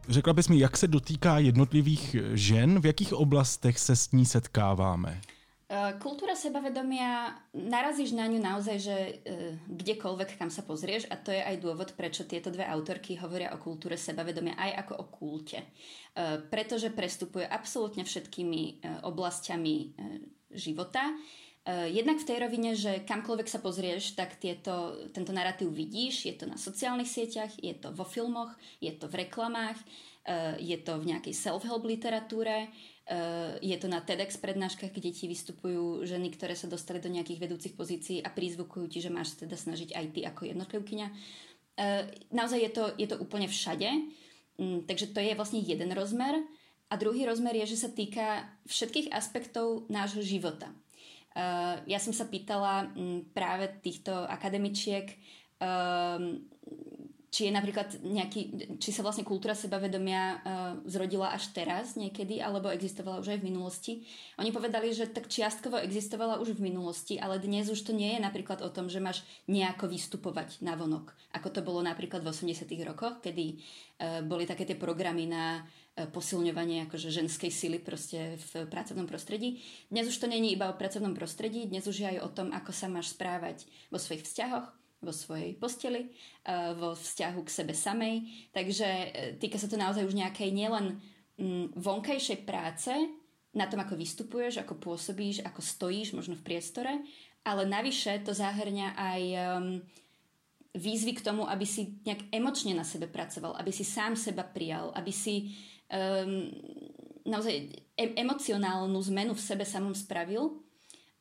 řekla 0.09 0.33
bys 0.33 0.49
mi, 0.49 0.59
jak 0.59 0.77
se 0.77 0.89
dotýká 0.89 1.39
jednotlivých 1.39 2.17
žen, 2.33 2.81
v 2.81 2.87
jakých 2.87 3.13
oblastech 3.13 3.79
se 3.79 3.97
s 3.97 4.13
ní 4.13 4.27
setkáváme? 4.27 5.21
Eh, 5.67 5.99
kultúra 5.99 6.39
sebavedomia, 6.39 7.43
narazíš 7.51 8.15
na 8.15 8.31
ňu 8.31 8.39
naozaj, 8.39 8.77
že 8.79 8.97
uh, 9.03 9.59
kdekoľvek, 9.67 10.39
kam 10.39 10.47
sa 10.47 10.63
pozrieš 10.63 11.11
a 11.11 11.19
to 11.19 11.35
je 11.35 11.43
aj 11.43 11.59
dôvod, 11.59 11.91
prečo 11.99 12.23
tieto 12.23 12.55
dve 12.55 12.63
autorky 12.63 13.19
hovoria 13.19 13.51
o 13.51 13.59
kultúre 13.59 13.99
sebavedomia 13.99 14.55
aj 14.55 14.87
ako 14.87 14.95
o 14.95 15.05
kulte. 15.11 15.59
Uh, 16.15 16.39
pretože 16.47 16.95
prestupuje 16.95 17.51
absolútne 17.51 18.07
všetkými 18.07 18.79
oblastiami 19.11 19.99
života. 20.55 21.11
Jednak 21.67 22.23
v 22.23 22.29
tej 22.31 22.39
rovine, 22.47 22.79
že 22.79 23.03
kamkoľvek 23.03 23.49
sa 23.51 23.59
pozrieš, 23.59 24.15
tak 24.15 24.39
tieto, 24.39 25.03
tento 25.11 25.35
narratív 25.35 25.75
vidíš. 25.75 26.31
Je 26.31 26.35
to 26.39 26.47
na 26.47 26.55
sociálnych 26.55 27.11
sieťach, 27.11 27.51
je 27.59 27.75
to 27.75 27.91
vo 27.91 28.07
filmoch, 28.07 28.55
je 28.79 28.95
to 28.95 29.11
v 29.11 29.27
reklamách, 29.27 29.75
je 30.63 30.79
to 30.79 31.03
v 31.03 31.11
nejakej 31.11 31.35
self-help 31.35 31.83
literatúre, 31.83 32.71
Eh, 33.07 33.55
je 33.63 33.79
to 33.79 33.87
na 33.87 34.03
TEDx 34.03 34.35
prednáškach, 34.35 34.91
kde 34.91 35.15
ti 35.15 35.31
vystupujú 35.31 36.03
ženy, 36.03 36.35
ktoré 36.35 36.59
sa 36.59 36.67
dostali 36.67 36.99
do 36.99 37.07
nejakých 37.07 37.39
vedúcich 37.39 37.79
pozícií 37.79 38.19
a 38.19 38.35
prízvukujú 38.35 38.91
ti, 38.91 38.99
že 38.99 39.15
máš 39.15 39.39
teda 39.39 39.55
snažiť 39.55 39.95
aj 39.95 40.07
ty 40.11 40.21
ako 40.27 40.51
jednotlivkyňa. 40.51 41.07
Eh, 41.79 42.11
naozaj 42.35 42.59
je 42.67 42.71
to, 42.75 42.85
je 42.99 43.07
to 43.07 43.23
úplne 43.23 43.47
všade, 43.47 43.87
mm, 44.59 44.91
takže 44.91 45.15
to 45.15 45.23
je 45.23 45.39
vlastne 45.39 45.63
jeden 45.63 45.95
rozmer. 45.95 46.35
A 46.91 46.99
druhý 46.99 47.31
rozmer 47.31 47.55
je, 47.63 47.79
že 47.79 47.87
sa 47.87 47.91
týka 47.95 48.51
všetkých 48.67 49.15
aspektov 49.15 49.87
nášho 49.87 50.27
života. 50.27 50.75
Eh, 51.37 51.77
ja 51.85 52.01
som 52.01 52.17
sa 52.17 52.25
pýtala 52.25 52.89
mm, 52.97 53.37
práve 53.37 53.69
týchto 53.85 54.25
akademičiek, 54.25 55.05
ehm, 55.61 56.49
či 57.29 57.53
je 57.53 57.53
napríklad 57.53 58.01
nejaký, 58.01 58.41
či 58.81 58.89
sa 58.89 59.05
vlastne 59.05 59.21
kultúra 59.21 59.53
sebavedomia 59.53 60.23
uh, 60.25 60.41
zrodila 60.89 61.37
až 61.37 61.53
teraz 61.53 61.93
niekedy, 61.93 62.41
alebo 62.41 62.73
existovala 62.73 63.21
už 63.21 63.37
aj 63.37 63.39
v 63.45 63.49
minulosti. 63.53 63.93
Oni 64.41 64.49
povedali, 64.49 64.89
že 64.97 65.13
tak 65.13 65.29
čiastkovo 65.29 65.77
existovala 65.77 66.41
už 66.41 66.57
v 66.57 66.73
minulosti, 66.73 67.21
ale 67.21 67.37
dnes 67.37 67.69
už 67.69 67.83
to 67.85 67.93
nie 67.93 68.17
je 68.17 68.25
napríklad 68.25 68.65
o 68.65 68.73
tom, 68.73 68.89
že 68.89 69.05
máš 69.05 69.21
nejako 69.53 69.85
vystupovať 69.85 70.65
na 70.65 70.81
vonok, 70.81 71.13
ako 71.37 71.53
to 71.53 71.61
bolo 71.61 71.85
napríklad 71.85 72.25
v 72.25 72.33
80 72.33 72.73
rokoch, 72.89 73.21
kedy 73.21 73.61
uh, 74.01 74.25
boli 74.25 74.49
také 74.49 74.65
tie 74.65 74.79
programy 74.79 75.29
na 75.29 75.61
posilňovanie 75.97 76.85
akože 76.85 77.09
ženskej 77.09 77.49
sily 77.49 77.81
proste 77.81 78.37
v 78.53 78.69
pracovnom 78.69 79.09
prostredí. 79.09 79.65
Dnes 79.89 80.05
už 80.13 80.21
to 80.21 80.29
není 80.29 80.53
iba 80.53 80.69
o 80.69 80.77
pracovnom 80.77 81.17
prostredí, 81.17 81.65
dnes 81.65 81.89
už 81.89 82.05
je 82.05 82.09
aj 82.13 82.19
o 82.21 82.29
tom, 82.29 82.53
ako 82.53 82.69
sa 82.69 82.93
máš 82.93 83.17
správať 83.17 83.65
vo 83.89 83.97
svojich 83.97 84.29
vzťahoch, 84.29 84.69
vo 85.01 85.13
svojej 85.17 85.57
posteli, 85.57 86.13
eh, 86.45 86.77
vo 86.77 86.93
vzťahu 86.93 87.41
k 87.41 87.55
sebe 87.55 87.73
samej. 87.73 88.29
Takže 88.53 88.89
eh, 88.89 89.09
týka 89.41 89.57
sa 89.57 89.73
to 89.73 89.81
naozaj 89.81 90.05
už 90.05 90.13
nejakej 90.13 90.53
nielen 90.53 91.01
mm, 91.41 91.73
vonkajšej 91.81 92.45
práce, 92.45 92.93
na 93.57 93.65
tom, 93.65 93.81
ako 93.81 93.97
vystupuješ, 93.97 94.61
ako 94.61 94.77
pôsobíš, 94.77 95.41
ako 95.41 95.65
stojíš 95.65 96.13
možno 96.13 96.37
v 96.37 96.45
priestore, 96.45 96.93
ale 97.41 97.65
navyše 97.65 98.21
to 98.21 98.37
zahrňa 98.37 98.93
aj 98.93 99.23
výzvy 100.77 101.17
k 101.17 101.25
tomu, 101.25 101.49
aby 101.49 101.65
si 101.65 101.97
nejak 102.05 102.29
emočne 102.29 102.77
na 102.77 102.85
sebe 102.85 103.09
pracoval, 103.09 103.57
aby 103.57 103.73
si 103.73 103.83
sám 103.83 104.13
seba 104.13 104.45
prijal, 104.45 104.93
aby 104.93 105.09
si 105.09 105.57
um, 105.91 106.51
naozaj 107.27 107.69
emocionálnu 107.97 109.03
zmenu 109.03 109.35
v 109.35 109.41
sebe 109.41 109.65
samom 109.65 109.95
spravil. 109.95 110.63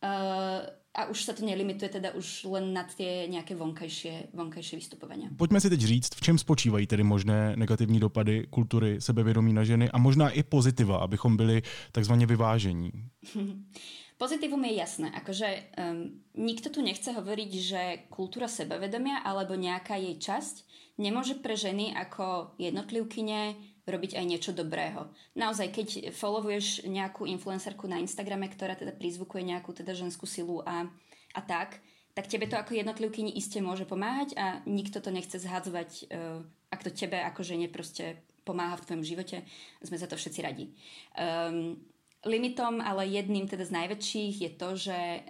Uh, 0.04 0.62
a 0.96 1.12
už 1.12 1.28
sa 1.28 1.36
to 1.36 1.44
nelimituje 1.44 2.00
teda 2.00 2.16
už 2.16 2.48
len 2.48 2.72
na 2.72 2.88
tie 2.88 3.28
nejaké 3.28 3.52
vonkajšie, 3.52 4.32
vonkajšie 4.32 4.80
vystupovania. 4.80 5.28
Pojďme 5.36 5.60
si 5.60 5.70
teď 5.70 5.82
říct, 5.82 6.16
v 6.16 6.22
čem 6.22 6.38
spočívají 6.38 6.88
tedy 6.88 7.04
možné 7.04 7.56
negativní 7.56 8.00
dopady 8.00 8.48
kultury 8.50 9.02
sebevědomí 9.02 9.54
na 9.54 9.64
ženy 9.64 9.92
a 9.92 9.98
možná 9.98 10.30
i 10.30 10.44
pozitiva, 10.44 10.98
abychom 10.98 11.38
byli 11.38 11.62
takzvaně 11.92 12.26
vyvážení. 12.26 12.92
Pozitívum 14.18 14.64
je 14.66 14.74
jasné, 14.80 15.12
akože 15.12 15.76
um, 15.76 16.24
nikto 16.40 16.72
tu 16.72 16.80
nechce 16.80 17.12
hovoriť, 17.12 17.52
že 17.52 17.82
kultúra 18.08 18.48
sebavedomia 18.48 19.20
alebo 19.20 19.60
nejaká 19.60 20.00
jej 20.00 20.16
časť 20.16 20.64
nemôže 21.04 21.36
pre 21.44 21.60
ženy 21.60 21.92
ako 21.92 22.56
jednotlivkyne 22.56 23.60
robiť 23.86 24.18
aj 24.18 24.25
niečo 24.25 24.51
dobrého. 24.51 25.10
Naozaj, 25.38 25.68
keď 25.70 25.88
followuješ 26.10 26.89
nejakú 26.89 27.30
influencerku 27.30 27.86
na 27.86 28.01
Instagrame, 28.01 28.50
ktorá 28.50 28.74
teda 28.74 28.92
prizvukuje 28.92 29.46
nejakú 29.46 29.72
teda 29.77 29.94
ženskú 29.94 30.25
silu 30.25 30.65
a, 30.65 30.89
a 31.38 31.42
tak, 31.46 31.80
tak 32.18 32.32
tebe 32.32 32.50
to 32.50 32.58
ako 32.58 32.74
jednotlivkyni 32.80 33.36
iste 33.38 33.60
môže 33.60 33.86
pomáhať 33.86 34.34
a 34.39 34.63
nikto 34.65 35.04
to 35.04 35.12
nechce 35.13 35.36
zhadzovať, 35.36 36.10
uh, 36.10 36.42
ak 36.72 36.82
to 36.82 36.89
tebe 36.89 37.20
ako 37.22 37.46
žene 37.46 37.68
proste 37.70 38.24
pomáha 38.48 38.80
v 38.80 38.86
tvojom 38.88 39.04
živote. 39.04 39.38
Sme 39.84 40.00
za 40.00 40.08
to 40.10 40.15
všetci 40.15 40.39
radi. 40.42 40.72
Um, 41.18 41.77
limitom, 42.24 42.80
ale 42.80 43.10
jedným 43.10 43.46
teda 43.46 43.68
z 43.68 43.75
najväčších 43.75 44.36
je 44.42 44.51
to, 44.56 44.70
že 44.80 44.98
uh, 44.98 45.22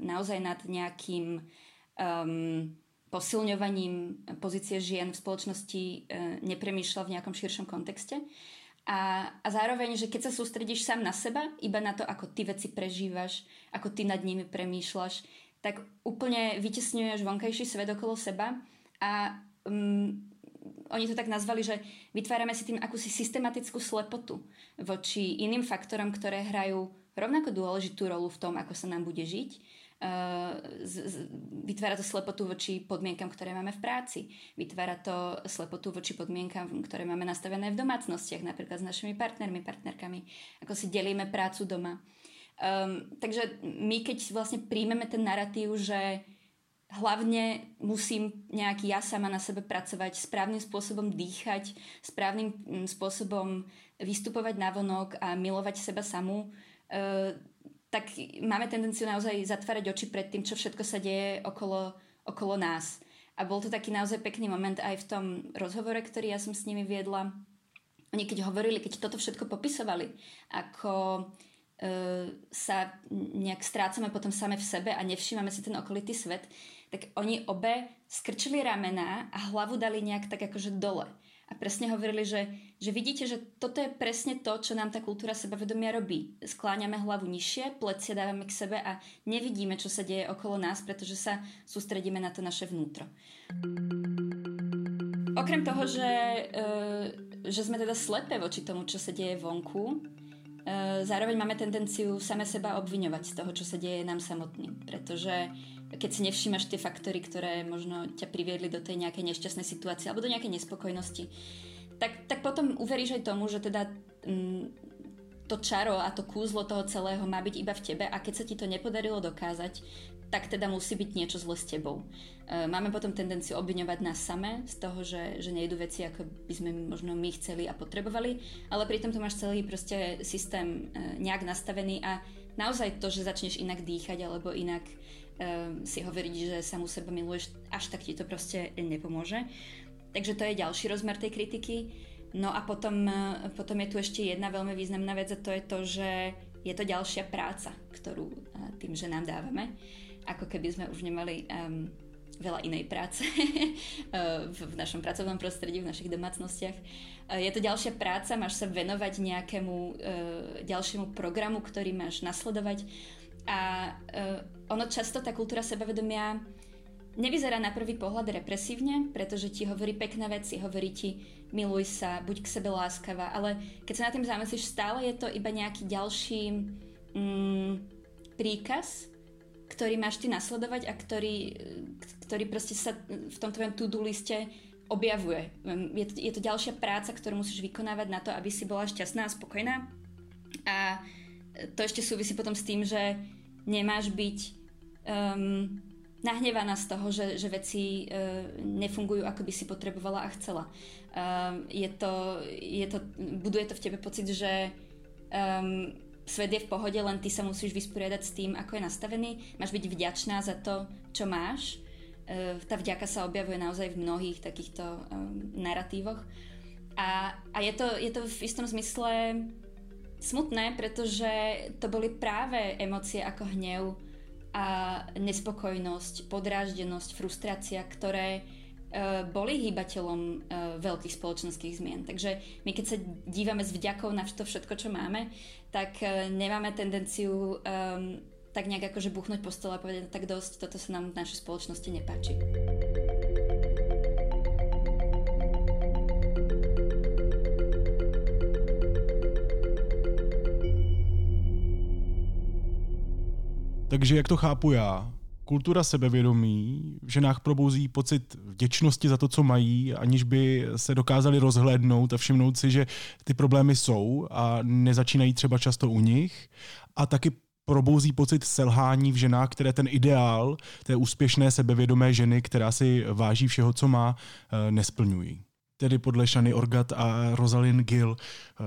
naozaj 0.00 0.38
nad 0.40 0.58
nejakým 0.64 1.44
um, 2.00 2.72
posilňovaním 3.10 4.24
pozície 4.38 4.78
žien 4.78 5.10
v 5.10 5.18
spoločnosti 5.18 5.82
e, 5.82 5.98
nepremýšľa 6.46 7.02
v 7.04 7.12
nejakom 7.18 7.34
širšom 7.34 7.66
kontexte. 7.66 8.22
A, 8.86 9.28
a 9.42 9.48
zároveň, 9.50 9.98
že 9.98 10.08
keď 10.08 10.30
sa 10.30 10.32
sústredíš 10.32 10.86
sám 10.86 11.02
na 11.02 11.10
seba, 11.10 11.42
iba 11.60 11.82
na 11.82 11.92
to, 11.92 12.06
ako 12.06 12.30
ty 12.32 12.46
veci 12.46 12.70
prežívaš, 12.70 13.44
ako 13.74 13.92
ty 13.92 14.06
nad 14.06 14.22
nimi 14.22 14.46
premýšľaš, 14.46 15.26
tak 15.60 15.84
úplne 16.06 16.56
vytesňuješ 16.62 17.20
vonkajší 17.20 17.68
svet 17.68 17.92
okolo 17.92 18.16
seba 18.16 18.56
a 19.02 19.36
um, 19.68 20.16
oni 20.88 21.04
to 21.04 21.18
tak 21.18 21.28
nazvali, 21.28 21.60
že 21.60 21.76
vytvárame 22.16 22.56
si 22.56 22.64
tým 22.64 22.80
akúsi 22.80 23.12
systematickú 23.12 23.76
slepotu 23.76 24.40
voči 24.80 25.44
iným 25.44 25.60
faktorom, 25.60 26.08
ktoré 26.08 26.48
hrajú 26.48 26.88
rovnako 27.12 27.52
dôležitú 27.52 28.08
rolu 28.08 28.32
v 28.32 28.40
tom, 28.40 28.54
ako 28.56 28.72
sa 28.72 28.88
nám 28.88 29.04
bude 29.04 29.22
žiť 29.22 29.79
Eh, 30.00 30.52
vytvára 31.68 31.92
to 31.92 32.00
slepotu 32.00 32.48
voči 32.48 32.80
podmienkam, 32.80 33.28
ktoré 33.28 33.52
máme 33.52 33.68
v 33.76 33.84
práci. 33.84 34.32
Vytvára 34.56 34.96
to 34.96 35.36
slepotu 35.44 35.92
voči 35.92 36.16
podmienkam, 36.16 36.72
ktoré 36.88 37.04
máme 37.04 37.28
nastavené 37.28 37.68
v 37.68 37.84
domácnostiach, 37.84 38.40
napríklad 38.40 38.80
s 38.80 38.88
našimi 38.88 39.12
partnermi, 39.12 39.60
partnerkami, 39.60 40.24
ako 40.64 40.72
si 40.72 40.88
delíme 40.88 41.28
prácu 41.28 41.68
doma. 41.68 42.00
Um, 42.56 43.12
takže 43.20 43.60
my 43.60 44.00
keď 44.00 44.32
vlastne 44.32 44.64
príjmeme 44.64 45.04
ten 45.04 45.20
narratív, 45.20 45.76
že 45.76 46.24
hlavne 46.96 47.76
musím 47.76 48.48
nejak 48.48 48.80
ja 48.88 49.04
sama 49.04 49.28
na 49.28 49.36
sebe 49.36 49.60
pracovať, 49.60 50.16
správnym 50.16 50.64
spôsobom 50.64 51.12
dýchať, 51.12 51.76
správnym 52.00 52.56
mm, 52.56 52.86
spôsobom 52.88 53.68
vystupovať 54.00 54.56
na 54.56 54.72
vonok 54.72 55.20
a 55.20 55.36
milovať 55.36 55.76
seba 55.76 56.00
samú, 56.00 56.48
uh, 56.88 57.36
tak 57.90 58.06
máme 58.38 58.70
tendenciu 58.70 59.04
naozaj 59.10 59.34
zatvárať 59.50 59.90
oči 59.90 60.06
pred 60.14 60.30
tým, 60.30 60.46
čo 60.46 60.54
všetko 60.54 60.82
sa 60.86 61.02
deje 61.02 61.42
okolo, 61.42 61.90
okolo 62.22 62.54
nás. 62.54 63.02
A 63.34 63.42
bol 63.42 63.58
to 63.58 63.66
taký 63.66 63.90
naozaj 63.90 64.22
pekný 64.22 64.46
moment 64.46 64.78
aj 64.78 65.02
v 65.02 65.08
tom 65.10 65.24
rozhovore, 65.58 65.98
ktorý 65.98 66.30
ja 66.30 66.38
som 66.38 66.54
s 66.54 66.70
nimi 66.70 66.86
viedla. 66.86 67.34
Oni 68.14 68.24
keď 68.26 68.46
hovorili, 68.46 68.78
keď 68.78 69.02
toto 69.02 69.18
všetko 69.18 69.50
popisovali, 69.50 70.06
ako 70.54 70.92
e, 71.18 71.20
sa 72.50 72.94
nejak 73.14 73.62
strácame 73.62 74.14
potom 74.14 74.30
same 74.30 74.54
v 74.54 74.66
sebe 74.66 74.90
a 74.94 75.02
nevšímame 75.02 75.50
si 75.50 75.62
ten 75.62 75.74
okolitý 75.74 76.14
svet, 76.14 76.46
tak 76.90 77.10
oni 77.18 77.46
obe 77.46 77.90
skrčili 78.06 78.62
ramená 78.62 79.30
a 79.30 79.50
hlavu 79.50 79.78
dali 79.78 80.02
nejak 80.02 80.30
tak 80.30 80.46
akože 80.50 80.78
dole 80.78 81.06
a 81.50 81.58
presne 81.58 81.90
hovorili, 81.90 82.22
že, 82.22 82.46
že 82.78 82.94
vidíte, 82.94 83.26
že 83.26 83.42
toto 83.58 83.82
je 83.82 83.90
presne 83.90 84.38
to, 84.38 84.54
čo 84.62 84.78
nám 84.78 84.94
tá 84.94 85.02
kultúra 85.02 85.34
sebavedomia 85.34 85.98
robí. 85.98 86.38
Skláňame 86.38 86.94
hlavu 87.02 87.26
nižšie, 87.26 87.82
plecia 87.82 88.14
dávame 88.14 88.46
k 88.46 88.54
sebe 88.54 88.78
a 88.78 89.02
nevidíme, 89.26 89.74
čo 89.74 89.90
sa 89.90 90.06
deje 90.06 90.30
okolo 90.30 90.62
nás, 90.62 90.78
pretože 90.86 91.18
sa 91.18 91.42
sústredíme 91.66 92.22
na 92.22 92.30
to 92.30 92.38
naše 92.38 92.70
vnútro. 92.70 93.10
Okrem 95.34 95.66
toho, 95.66 95.82
že, 95.90 96.10
e, 96.54 96.66
že 97.50 97.66
sme 97.66 97.82
teda 97.82 97.98
slepé 97.98 98.38
voči 98.38 98.62
tomu, 98.62 98.86
čo 98.86 99.02
sa 99.02 99.10
deje 99.10 99.34
vonku, 99.42 99.82
e, 99.90 99.96
zároveň 101.02 101.34
máme 101.34 101.58
tendenciu 101.58 102.22
same 102.22 102.46
seba 102.46 102.78
obviňovať 102.78 103.22
z 103.26 103.32
toho, 103.42 103.50
čo 103.50 103.66
sa 103.66 103.74
deje 103.74 104.06
nám 104.06 104.22
samotným. 104.22 104.86
Pretože 104.86 105.50
keď 105.90 106.10
si 106.10 106.20
nevšímaš 106.22 106.70
tie 106.70 106.78
faktory, 106.78 107.18
ktoré 107.18 107.66
možno 107.66 108.06
ťa 108.14 108.30
priviedli 108.30 108.70
do 108.70 108.78
tej 108.78 109.00
nejakej 109.00 109.34
nešťastnej 109.34 109.66
situácie 109.66 110.06
alebo 110.06 110.22
do 110.22 110.30
nejakej 110.30 110.54
nespokojnosti, 110.54 111.26
tak, 111.98 112.30
tak 112.30 112.40
potom 112.46 112.78
uveríš 112.78 113.20
aj 113.20 113.26
tomu, 113.26 113.50
že 113.50 113.58
teda 113.58 113.90
m, 114.24 114.30
mm, 114.30 114.64
to 115.50 115.58
čaro 115.58 115.98
a 115.98 116.14
to 116.14 116.22
kúzlo 116.22 116.62
toho 116.62 116.86
celého 116.86 117.26
má 117.26 117.42
byť 117.42 117.54
iba 117.58 117.74
v 117.74 117.82
tebe 117.82 118.04
a 118.06 118.16
keď 118.22 118.34
sa 118.38 118.44
ti 118.46 118.54
to 118.54 118.70
nepodarilo 118.70 119.18
dokázať, 119.18 119.82
tak 120.30 120.46
teda 120.46 120.70
musí 120.70 120.94
byť 120.94 121.10
niečo 121.18 121.42
zle 121.42 121.58
s 121.58 121.66
tebou. 121.66 122.06
E, 122.46 122.70
máme 122.70 122.94
potom 122.94 123.10
tendenciu 123.10 123.58
obviňovať 123.58 123.98
nás 123.98 124.14
samé 124.14 124.62
z 124.62 124.78
toho, 124.78 125.02
že, 125.02 125.42
že 125.42 125.50
nejdu 125.50 125.74
veci, 125.74 126.06
ako 126.06 126.22
by 126.46 126.54
sme 126.54 126.70
možno 126.86 127.18
my 127.18 127.34
chceli 127.34 127.66
a 127.66 127.74
potrebovali, 127.74 128.38
ale 128.70 128.86
pritom 128.86 129.10
to 129.10 129.18
máš 129.18 129.42
celý 129.42 129.66
proste 129.66 130.22
systém 130.22 130.94
e, 130.94 131.18
nejak 131.18 131.42
nastavený 131.42 131.98
a 132.06 132.22
naozaj 132.54 133.02
to, 133.02 133.10
že 133.10 133.26
začneš 133.26 133.58
inak 133.58 133.82
dýchať 133.82 134.22
alebo 134.22 134.54
inak 134.54 134.86
si 135.88 136.04
hovoriť, 136.04 136.34
že 136.36 136.58
sa 136.60 136.76
mu 136.76 136.84
seba 136.84 137.08
miluješ, 137.08 137.48
až 137.72 137.88
tak 137.88 138.04
ti 138.04 138.12
to 138.12 138.28
proste 138.28 138.76
nepomôže. 138.76 139.48
Takže 140.12 140.36
to 140.36 140.44
je 140.44 140.60
ďalší 140.60 140.92
rozmer 140.92 141.16
tej 141.16 141.32
kritiky. 141.32 141.76
No 142.36 142.52
a 142.52 142.62
potom, 142.62 143.08
potom 143.56 143.80
je 143.82 143.88
tu 143.90 143.96
ešte 143.98 144.20
jedna 144.22 144.52
veľmi 144.52 144.76
významná 144.76 145.16
vec 145.16 145.32
a 145.32 145.40
to 145.40 145.50
je 145.50 145.62
to, 145.64 145.78
že 145.82 146.10
je 146.60 146.74
to 146.76 146.84
ďalšia 146.84 147.26
práca, 147.26 147.72
ktorú 147.96 148.28
tým, 148.78 148.92
že 148.92 149.08
nám 149.08 149.24
dávame 149.26 149.74
ako 150.28 150.44
keby 150.46 150.68
sme 150.72 150.86
už 150.90 151.00
nemali 151.06 151.46
um, 151.48 151.88
veľa 152.40 152.64
inej 152.64 152.88
práce 152.88 153.24
v, 154.54 154.58
v 154.58 154.74
našom 154.76 155.04
pracovnom 155.04 155.36
prostredí, 155.36 155.80
v 155.80 155.90
našich 155.92 156.08
domácnostiach. 156.08 156.76
Je 157.30 157.50
to 157.54 157.62
ďalšia 157.62 157.94
práca, 157.94 158.34
máš 158.34 158.58
sa 158.58 158.66
venovať 158.66 159.22
nejakému 159.22 159.76
uh, 159.76 159.94
ďalšiemu 160.66 161.14
programu, 161.14 161.62
ktorý 161.62 161.94
máš 161.94 162.24
nasledovať 162.24 162.84
a 163.44 163.92
uh, 163.92 164.40
ono 164.70 164.86
často, 164.86 165.18
tá 165.18 165.34
kultúra 165.34 165.66
sebavedomia 165.66 166.38
nevyzerá 167.18 167.58
na 167.58 167.74
prvý 167.74 167.98
pohľad 167.98 168.30
represívne, 168.30 169.10
pretože 169.10 169.50
ti 169.50 169.66
hovorí 169.66 169.98
pekné 169.98 170.30
veci, 170.30 170.62
hovorí 170.62 170.94
ti 170.94 171.10
miluj 171.50 171.84
sa, 171.84 172.22
buď 172.22 172.46
k 172.46 172.52
sebe 172.60 172.70
láskavá, 172.70 173.34
ale 173.34 173.82
keď 173.82 173.94
sa 173.98 174.06
na 174.06 174.14
tým 174.14 174.26
zamyslíš, 174.26 174.70
stále 174.70 175.10
je 175.10 175.14
to 175.18 175.26
iba 175.26 175.50
nejaký 175.50 175.90
ďalší 175.90 176.42
mm, 177.18 177.72
príkaz, 178.38 179.10
ktorý 179.70 179.98
máš 179.98 180.22
ty 180.22 180.30
nasledovať 180.30 180.86
a 180.86 180.94
ktorý, 180.94 181.36
ktorý 182.26 182.44
proste 182.46 182.78
sa 182.78 182.94
v 183.06 183.38
tom 183.38 183.50
tvojom 183.50 183.74
to-do 183.74 184.02
liste 184.06 184.46
objavuje. 184.90 185.50
Je 185.94 186.06
to, 186.06 186.14
je 186.18 186.32
to 186.34 186.40
ďalšia 186.42 186.74
práca, 186.78 187.14
ktorú 187.14 187.42
musíš 187.42 187.62
vykonávať 187.62 188.08
na 188.10 188.18
to, 188.18 188.34
aby 188.34 188.50
si 188.50 188.66
bola 188.66 188.90
šťastná 188.90 189.26
a 189.26 189.34
spokojná. 189.34 189.86
A 190.66 190.98
to 191.78 191.86
ešte 191.86 192.02
súvisí 192.02 192.34
potom 192.34 192.54
s 192.58 192.66
tým, 192.66 192.82
že 192.82 193.14
nemáš 193.70 194.10
byť 194.10 194.59
um, 195.10 195.82
nahnevaná 196.22 196.78
z 196.78 196.86
toho, 196.86 197.10
že, 197.10 197.34
že 197.34 197.50
veci 197.50 198.06
uh, 198.06 198.46
nefungujú, 198.62 199.26
ako 199.26 199.42
by 199.42 199.52
si 199.52 199.64
potrebovala 199.66 200.22
a 200.22 200.32
chcela. 200.38 200.70
Um, 201.10 201.66
je 201.66 201.90
to, 201.90 202.38
je 202.54 202.86
to, 202.86 203.02
buduje 203.18 203.66
to 203.66 203.74
v 203.74 203.82
tebe 203.82 203.98
pocit, 203.98 204.30
že 204.30 204.70
um, 205.34 205.90
svet 206.30 206.52
je 206.54 206.62
v 206.62 206.70
pohode, 206.70 206.94
len 206.94 207.18
ty 207.18 207.26
sa 207.26 207.42
musíš 207.42 207.74
vysporiadať 207.74 208.22
s 208.22 208.34
tým, 208.38 208.54
ako 208.54 208.78
je 208.78 208.86
nastavený. 208.86 209.30
Máš 209.58 209.74
byť 209.74 209.84
vďačná 209.90 210.38
za 210.38 210.54
to, 210.62 210.86
čo 211.10 211.26
máš. 211.26 211.82
E, 212.30 212.54
tá 212.70 212.78
vďaka 212.78 213.02
sa 213.10 213.26
objavuje 213.26 213.58
naozaj 213.58 213.90
v 213.90 214.06
mnohých 214.06 214.38
takýchto 214.38 214.84
um, 215.10 215.50
narratívoch. 215.58 216.22
A, 216.94 217.34
a 217.50 217.58
je, 217.66 217.72
to, 217.74 217.86
je 217.98 218.10
to 218.14 218.22
v 218.22 218.40
istom 218.46 218.62
zmysle 218.62 219.42
smutné, 220.22 220.78
pretože 220.78 221.26
to 221.82 221.90
boli 221.90 222.06
práve 222.06 222.78
emócie 222.78 223.18
ako 223.24 223.50
hnev 223.50 223.98
a 224.50 225.00
nespokojnosť, 225.14 226.26
podráždenosť, 226.26 227.14
frustrácia, 227.14 227.80
ktoré 227.86 228.42
Eh, 228.90 229.22
boli 229.22 229.54
hýbateľom 229.70 230.20
uh, 230.50 230.82
veľkých 230.82 231.14
spoločenských 231.14 231.78
zmien. 231.78 232.02
Takže 232.02 232.42
my 232.66 232.74
keď 232.74 232.84
sa 232.90 232.96
dívame 233.22 233.62
s 233.62 233.70
vďakou 233.70 234.10
na 234.10 234.26
to 234.26 234.42
všetko, 234.42 234.74
čo 234.74 234.90
máme, 234.90 235.30
tak 235.70 236.02
uh, 236.02 236.26
nemáme 236.26 236.74
tendenciu 236.74 237.62
um, 237.62 238.18
tak 238.50 238.66
nejak 238.66 238.90
akože 238.90 239.14
buchnúť 239.14 239.46
po 239.46 239.54
stole 239.54 239.78
a 239.78 239.82
povedať, 239.82 240.02
no 240.02 240.10
tak 240.10 240.26
dosť, 240.26 240.58
toto 240.58 240.74
sa 240.74 240.98
nám 240.98 241.14
v 241.14 241.22
našej 241.22 241.38
spoločnosti 241.38 241.86
nepáči. 241.86 242.34
Takže 253.90 254.16
jak 254.16 254.28
to 254.28 254.36
chápu 254.36 254.72
já, 254.72 255.12
kultura 255.44 255.84
sebevědomí 255.84 256.98
v 257.02 257.10
ženách 257.10 257.40
probouzí 257.40 257.88
pocit 257.88 258.36
vděčnosti 258.44 259.08
za 259.08 259.16
to, 259.16 259.28
co 259.28 259.42
mají, 259.42 259.94
aniž 259.94 260.22
by 260.22 260.66
se 260.76 260.94
dokázali 260.94 261.38
rozhlédnout 261.38 262.12
a 262.12 262.16
všimnout 262.16 262.56
si, 262.56 262.70
že 262.70 262.86
ty 263.24 263.34
problémy 263.34 263.76
jsou 263.76 264.26
a 264.30 264.58
nezačínají 264.62 265.34
třeba 265.34 265.58
často 265.58 265.90
u 265.90 266.00
nich. 266.00 266.48
A 266.96 267.06
taky 267.06 267.30
probouzí 267.64 268.12
pocit 268.12 268.44
selhání 268.44 269.12
v 269.12 269.16
ženách, 269.16 269.48
které 269.48 269.72
ten 269.72 269.86
ideál 269.90 270.56
té 270.84 270.96
úspěšné 270.96 271.50
sebevědomé 271.50 272.12
ženy, 272.12 272.42
která 272.42 272.72
si 272.72 273.04
váží 273.12 273.48
všeho, 273.48 273.72
co 273.72 273.88
má, 273.88 274.16
eh, 274.16 274.70
nesplňují. 274.70 275.42
Tedy 275.76 275.98
podle 275.98 276.26
Shany 276.26 276.54
Orgat 276.54 276.92
a 276.92 277.30
Rosalind 277.34 277.86
Gill 277.86 278.16
eh, 278.16 278.64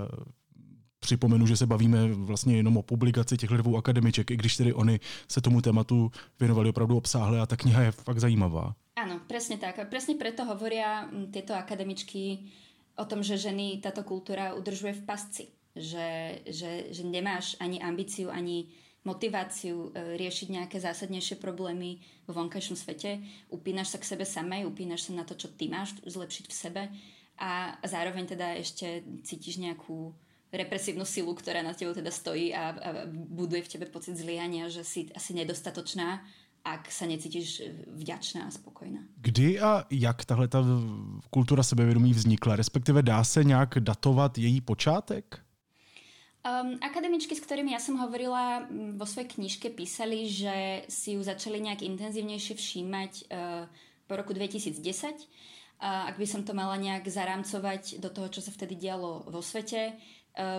Připomenu, 1.04 1.48
že 1.48 1.58
se 1.58 1.66
bavíme 1.66 2.08
vlastně 2.14 2.56
jenom 2.56 2.78
o 2.78 2.82
publikaci 2.82 3.38
těchto 3.38 3.58
dvou 3.58 3.78
akademiček, 3.78 4.32
i 4.32 4.36
když 4.36 4.58
tedy 4.58 4.74
oni 4.74 5.00
se 5.28 5.42
tomu 5.42 5.62
tématu 5.62 6.12
věnovali 6.40 6.70
opravdu 6.70 6.98
obsáhle 6.98 7.40
a 7.40 7.46
ta 7.46 7.56
kniha 7.56 7.82
je 7.82 7.92
fakt 7.92 8.20
zajímavá. 8.20 8.74
Áno, 8.96 9.20
presne 9.28 9.60
tak. 9.60 9.84
Presne 9.92 10.16
preto 10.16 10.48
hovoria 10.48 11.10
mm, 11.10 11.34
tieto 11.36 11.58
akademičky 11.58 12.48
o 12.96 13.04
tom, 13.04 13.20
že 13.20 13.42
ženy 13.42 13.84
táto 13.84 14.06
kultúra 14.08 14.56
udržuje 14.56 14.96
v 14.96 15.04
pasci. 15.04 15.46
Že, 15.74 16.40
že, 16.46 16.72
že 16.94 17.04
nemáš 17.04 17.58
ani 17.58 17.82
ambíciu, 17.82 18.30
ani 18.30 18.70
motiváciu 19.04 19.92
e, 19.92 20.16
riešiť 20.16 20.48
nejaké 20.54 20.78
zásadnejšie 20.80 21.42
problémy 21.42 22.00
vo 22.30 22.38
vonkajšom 22.38 22.80
svete. 22.80 23.20
Upínaš 23.52 23.92
sa 23.92 24.00
k 24.00 24.08
sebe 24.08 24.24
samej, 24.24 24.70
upínaš 24.70 25.10
sa 25.10 25.18
na 25.18 25.28
to, 25.28 25.36
čo 25.36 25.52
ty 25.52 25.68
máš 25.68 26.00
zlepšiť 26.06 26.46
v 26.48 26.56
sebe 26.56 26.84
a 27.42 27.76
zároveň 27.82 28.38
teda 28.38 28.56
ešte 28.62 29.02
cítiš 29.26 29.58
nejakú 29.58 30.14
represívnu 30.54 31.06
silu, 31.06 31.34
ktorá 31.34 31.66
na 31.66 31.74
tebou 31.74 31.98
teda 31.98 32.14
stojí 32.14 32.54
a, 32.54 32.64
a 32.70 32.90
buduje 33.10 33.66
v 33.66 33.72
tebe 33.74 33.86
pocit 33.90 34.14
zliania, 34.14 34.70
že 34.70 34.86
si 34.86 35.10
asi 35.18 35.34
nedostatočná, 35.34 36.22
ak 36.64 36.88
sa 36.88 37.04
necítiš 37.04 37.74
vďačná 37.92 38.48
a 38.48 38.52
spokojná. 38.54 39.04
Kdy 39.20 39.60
a 39.60 39.84
jak 39.90 40.26
tahle 40.26 40.48
ta 40.48 40.64
kultura 41.30 41.64
sebevědomí 41.64 42.14
vznikla? 42.14 42.56
Respektive 42.56 43.02
dá 43.02 43.24
se 43.24 43.44
nějak 43.44 43.80
datovat 43.80 44.38
její 44.38 44.62
počátek? 44.62 45.44
Um, 46.44 46.76
akademičky, 46.84 47.40
s 47.40 47.44
ktorými 47.48 47.72
ja 47.72 47.80
som 47.80 47.96
hovorila 47.96 48.68
vo 49.00 49.08
svojej 49.08 49.32
knižke, 49.32 49.72
písali, 49.72 50.28
že 50.28 50.84
si 50.92 51.16
ju 51.16 51.24
začali 51.24 51.64
nejak 51.64 51.88
intenzívnejšie 51.88 52.60
všímať 52.60 53.12
uh, 53.32 53.64
po 54.12 54.14
roku 54.20 54.36
2010. 54.36 54.76
Uh, 54.76 56.12
ak 56.12 56.20
by 56.20 56.28
som 56.28 56.44
to 56.44 56.52
mala 56.52 56.76
nejak 56.76 57.08
zarámcovať 57.08 58.04
do 58.04 58.12
toho, 58.12 58.28
čo 58.28 58.44
sa 58.44 58.52
vtedy 58.52 58.76
dialo 58.76 59.24
vo 59.32 59.40
svete, 59.40 59.96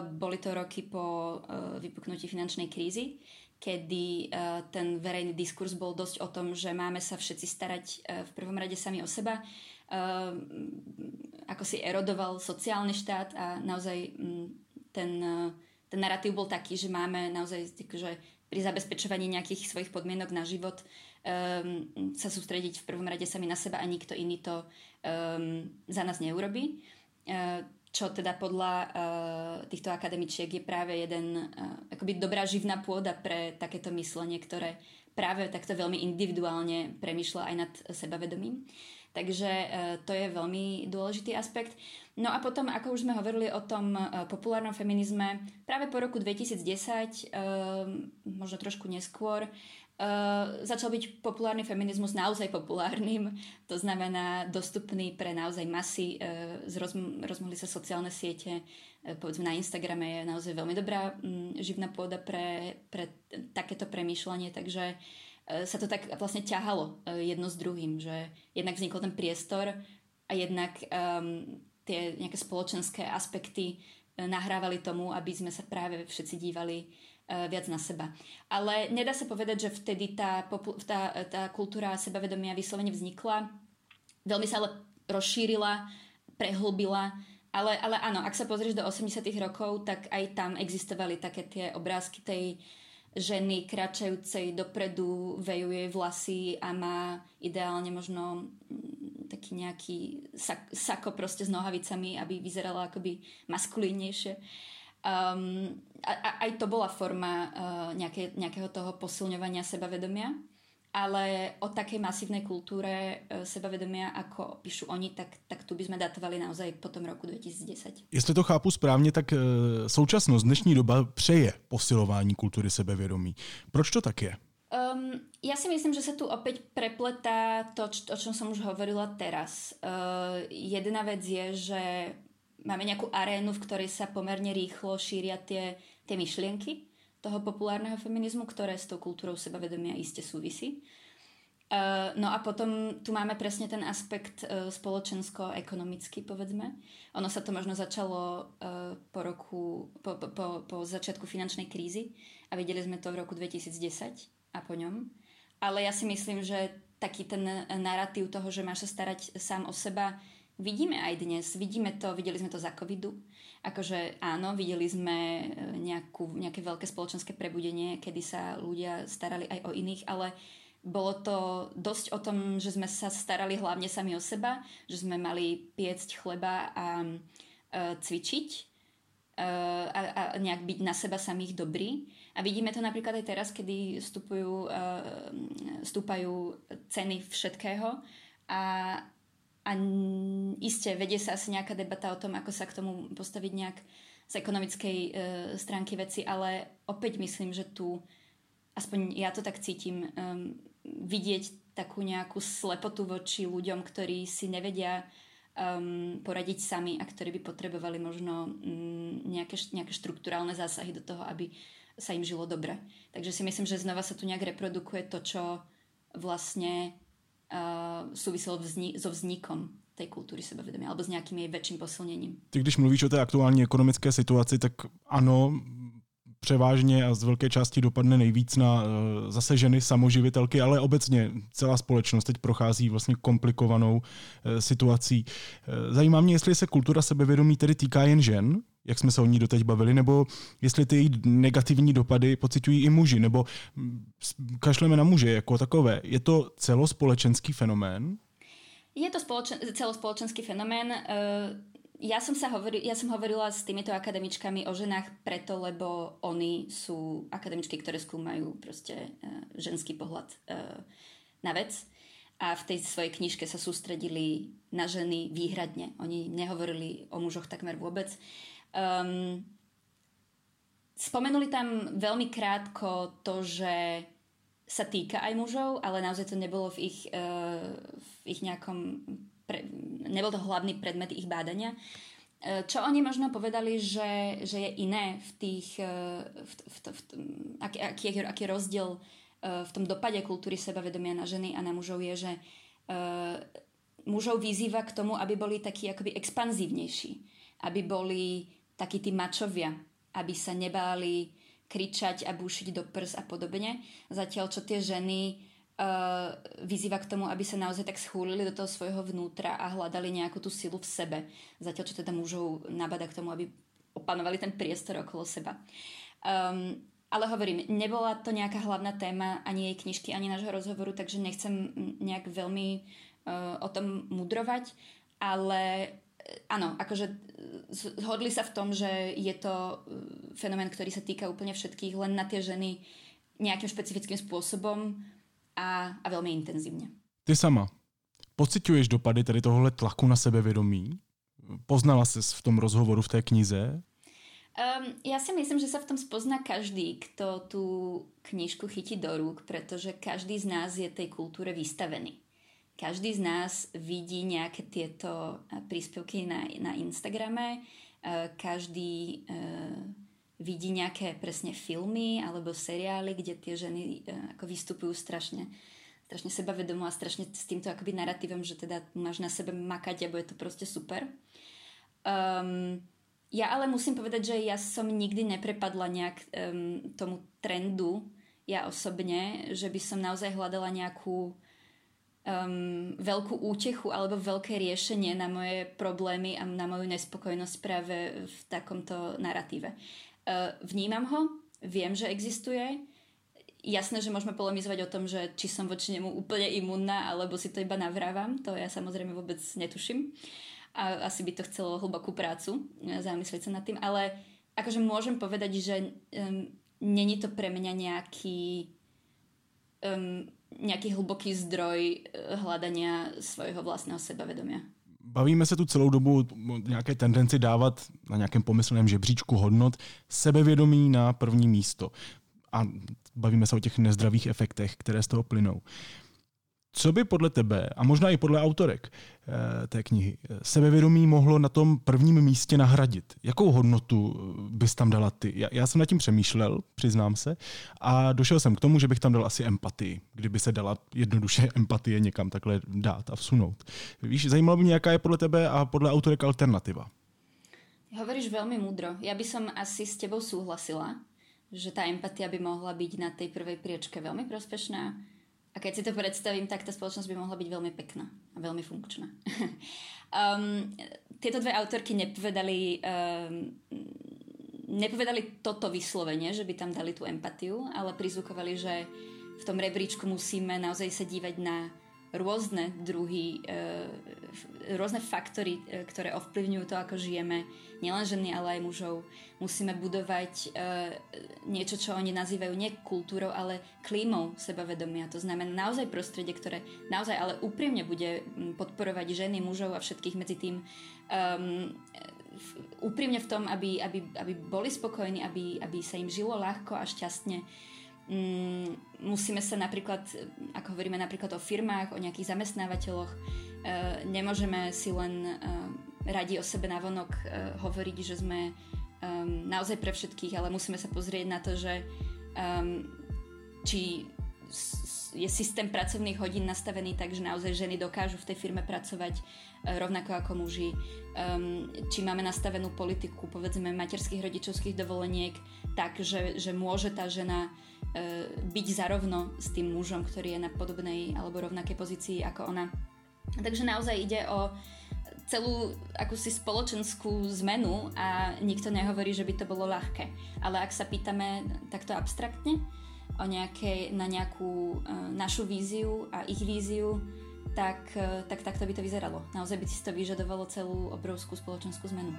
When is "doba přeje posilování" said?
120.74-122.34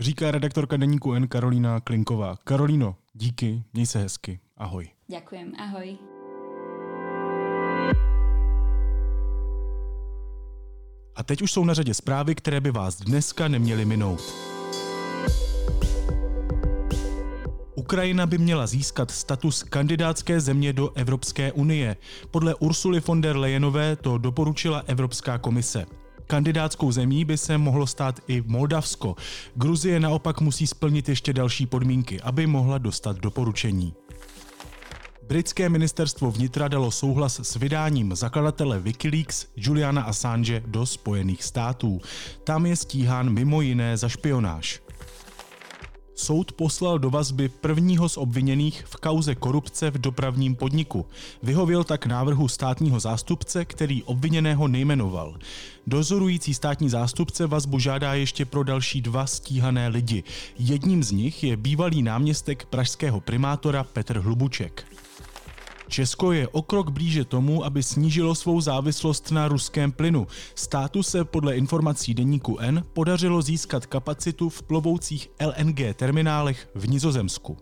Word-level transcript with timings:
Říká 0.00 0.30
redaktorka 0.30 0.76
deníku 0.76 1.14
N 1.14 1.28
Karolína 1.28 1.80
Klinková. 1.80 2.36
Karolíno, 2.44 2.96
díky, 3.14 3.62
měj 3.72 3.86
se 3.86 3.98
hezky. 3.98 4.40
Ahoj. 4.56 4.88
Ďakujem, 5.08 5.52
ahoj. 5.58 5.98
A 11.16 11.22
teď 11.22 11.42
už 11.42 11.52
jsou 11.52 11.64
na 11.64 11.74
řadě 11.74 11.94
zprávy, 11.94 12.34
které 12.34 12.60
by 12.60 12.70
vás 12.70 12.96
dneska 12.96 13.48
neměly 13.48 13.84
minout. 13.84 14.34
Ukrajina 17.74 18.26
by 18.26 18.38
měla 18.38 18.66
získat 18.66 19.10
status 19.10 19.62
kandidátské 19.62 20.40
země 20.40 20.72
do 20.72 20.90
Evropské 20.94 21.52
unie. 21.52 21.96
Podle 22.30 22.54
Ursuly 22.54 23.00
von 23.00 23.20
der 23.20 23.36
Leyenové 23.36 23.96
to 23.96 24.18
doporučila 24.18 24.82
Evropská 24.86 25.38
komise. 25.38 25.86
Kandidátskou 26.30 26.92
zemí 26.92 27.24
by 27.24 27.38
se 27.38 27.58
mohlo 27.58 27.86
stát 27.86 28.20
i 28.28 28.42
Moldavsko. 28.46 29.16
Gruzie 29.54 30.00
naopak 30.00 30.40
musí 30.40 30.66
splnit 30.66 31.08
ještě 31.08 31.32
další 31.32 31.66
podmínky, 31.66 32.20
aby 32.20 32.46
mohla 32.46 32.78
dostat 32.78 33.16
doporučení. 33.16 33.94
Britské 35.28 35.68
ministerstvo 35.68 36.30
vnitra 36.30 36.68
dalo 36.68 36.90
souhlas 36.90 37.40
s 37.40 37.56
vydáním 37.56 38.14
zakladatele 38.14 38.80
Wikileaks 38.80 39.46
Juliana 39.56 40.02
Assange 40.02 40.62
do 40.66 40.86
Spojených 40.86 41.44
států. 41.44 42.00
Tam 42.44 42.66
je 42.66 42.76
stíhán 42.76 43.30
mimo 43.30 43.60
jiné 43.60 43.96
za 43.96 44.08
špionáž. 44.08 44.80
Soud 46.20 46.52
poslal 46.52 46.98
do 46.98 47.10
vazby 47.10 47.48
prvního 47.48 48.08
z 48.08 48.16
obviněných 48.16 48.84
v 48.86 48.96
kauze 48.96 49.34
korupce 49.34 49.90
v 49.90 49.98
dopravním 49.98 50.56
podniku. 50.56 51.06
Vyhověl 51.42 51.84
tak 51.84 52.06
návrhu 52.06 52.48
státního 52.48 53.00
zástupce, 53.00 53.64
který 53.64 54.02
obviněného 54.02 54.68
nejmenoval. 54.68 55.38
Dozorující 55.86 56.54
státní 56.54 56.88
zástupce 56.88 57.46
vazbu 57.46 57.78
žádá 57.78 58.14
ještě 58.14 58.44
pro 58.44 58.64
další 58.64 59.00
dva 59.00 59.26
stíhané 59.26 59.88
lidi. 59.88 60.24
Jedním 60.58 61.04
z 61.04 61.10
nich 61.10 61.44
je 61.44 61.56
bývalý 61.56 62.02
náměstek 62.02 62.64
pražského 62.64 63.20
primátora 63.20 63.84
Petr 63.84 64.18
Hlubuček. 64.18 64.84
Česko 65.90 66.32
je 66.32 66.48
o 66.48 66.62
krok 66.62 66.90
blíže 66.90 67.24
tomu, 67.24 67.64
aby 67.64 67.82
snížilo 67.82 68.34
svou 68.34 68.60
závislost 68.60 69.30
na 69.30 69.48
ruském 69.48 69.92
plynu. 69.92 70.26
Státu 70.54 71.02
se 71.02 71.24
podle 71.24 71.56
informací 71.56 72.14
deníku 72.14 72.58
N 72.58 72.84
podařilo 72.92 73.42
získat 73.42 73.86
kapacitu 73.86 74.48
v 74.48 74.62
plovoucích 74.62 75.30
LNG 75.40 75.80
terminálech 75.94 76.70
v 76.74 76.88
Nizozemsku. 76.88 77.56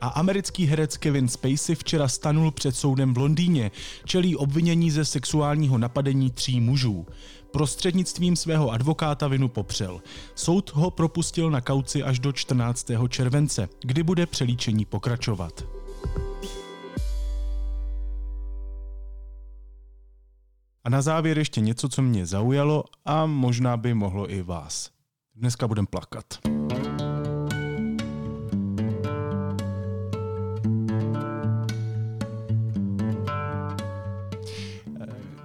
A 0.00 0.08
americký 0.08 0.66
herec 0.66 0.96
Kevin 0.96 1.28
Spacey 1.28 1.74
včera 1.74 2.08
stanul 2.08 2.50
před 2.50 2.76
soudem 2.76 3.14
v 3.14 3.18
Londýně, 3.18 3.70
čelí 4.04 4.36
obvinění 4.36 4.90
ze 4.90 5.04
sexuálního 5.04 5.78
napadení 5.78 6.30
tří 6.30 6.60
mužů. 6.60 7.06
Prostřednictvím 7.50 8.36
svého 8.36 8.70
advokáta 8.70 9.28
vinu 9.28 9.48
popřel. 9.48 10.00
Soud 10.34 10.70
ho 10.74 10.90
propustil 10.90 11.50
na 11.50 11.60
kauci 11.60 12.02
až 12.02 12.18
do 12.18 12.32
14. 12.32 12.90
července, 13.08 13.68
kdy 13.80 14.02
bude 14.02 14.26
přelíčení 14.26 14.84
pokračovat. 14.84 15.64
A 20.84 20.90
na 20.90 21.02
závěr 21.02 21.38
ještě 21.38 21.60
něco, 21.60 21.88
co 21.88 22.02
mě 22.02 22.26
zaujalo 22.26 22.84
a 23.04 23.26
možná 23.26 23.76
by 23.76 23.94
mohlo 23.94 24.30
i 24.30 24.42
vás. 24.42 24.90
Dneska 25.34 25.68
budem 25.68 25.86
plakat. 25.86 26.24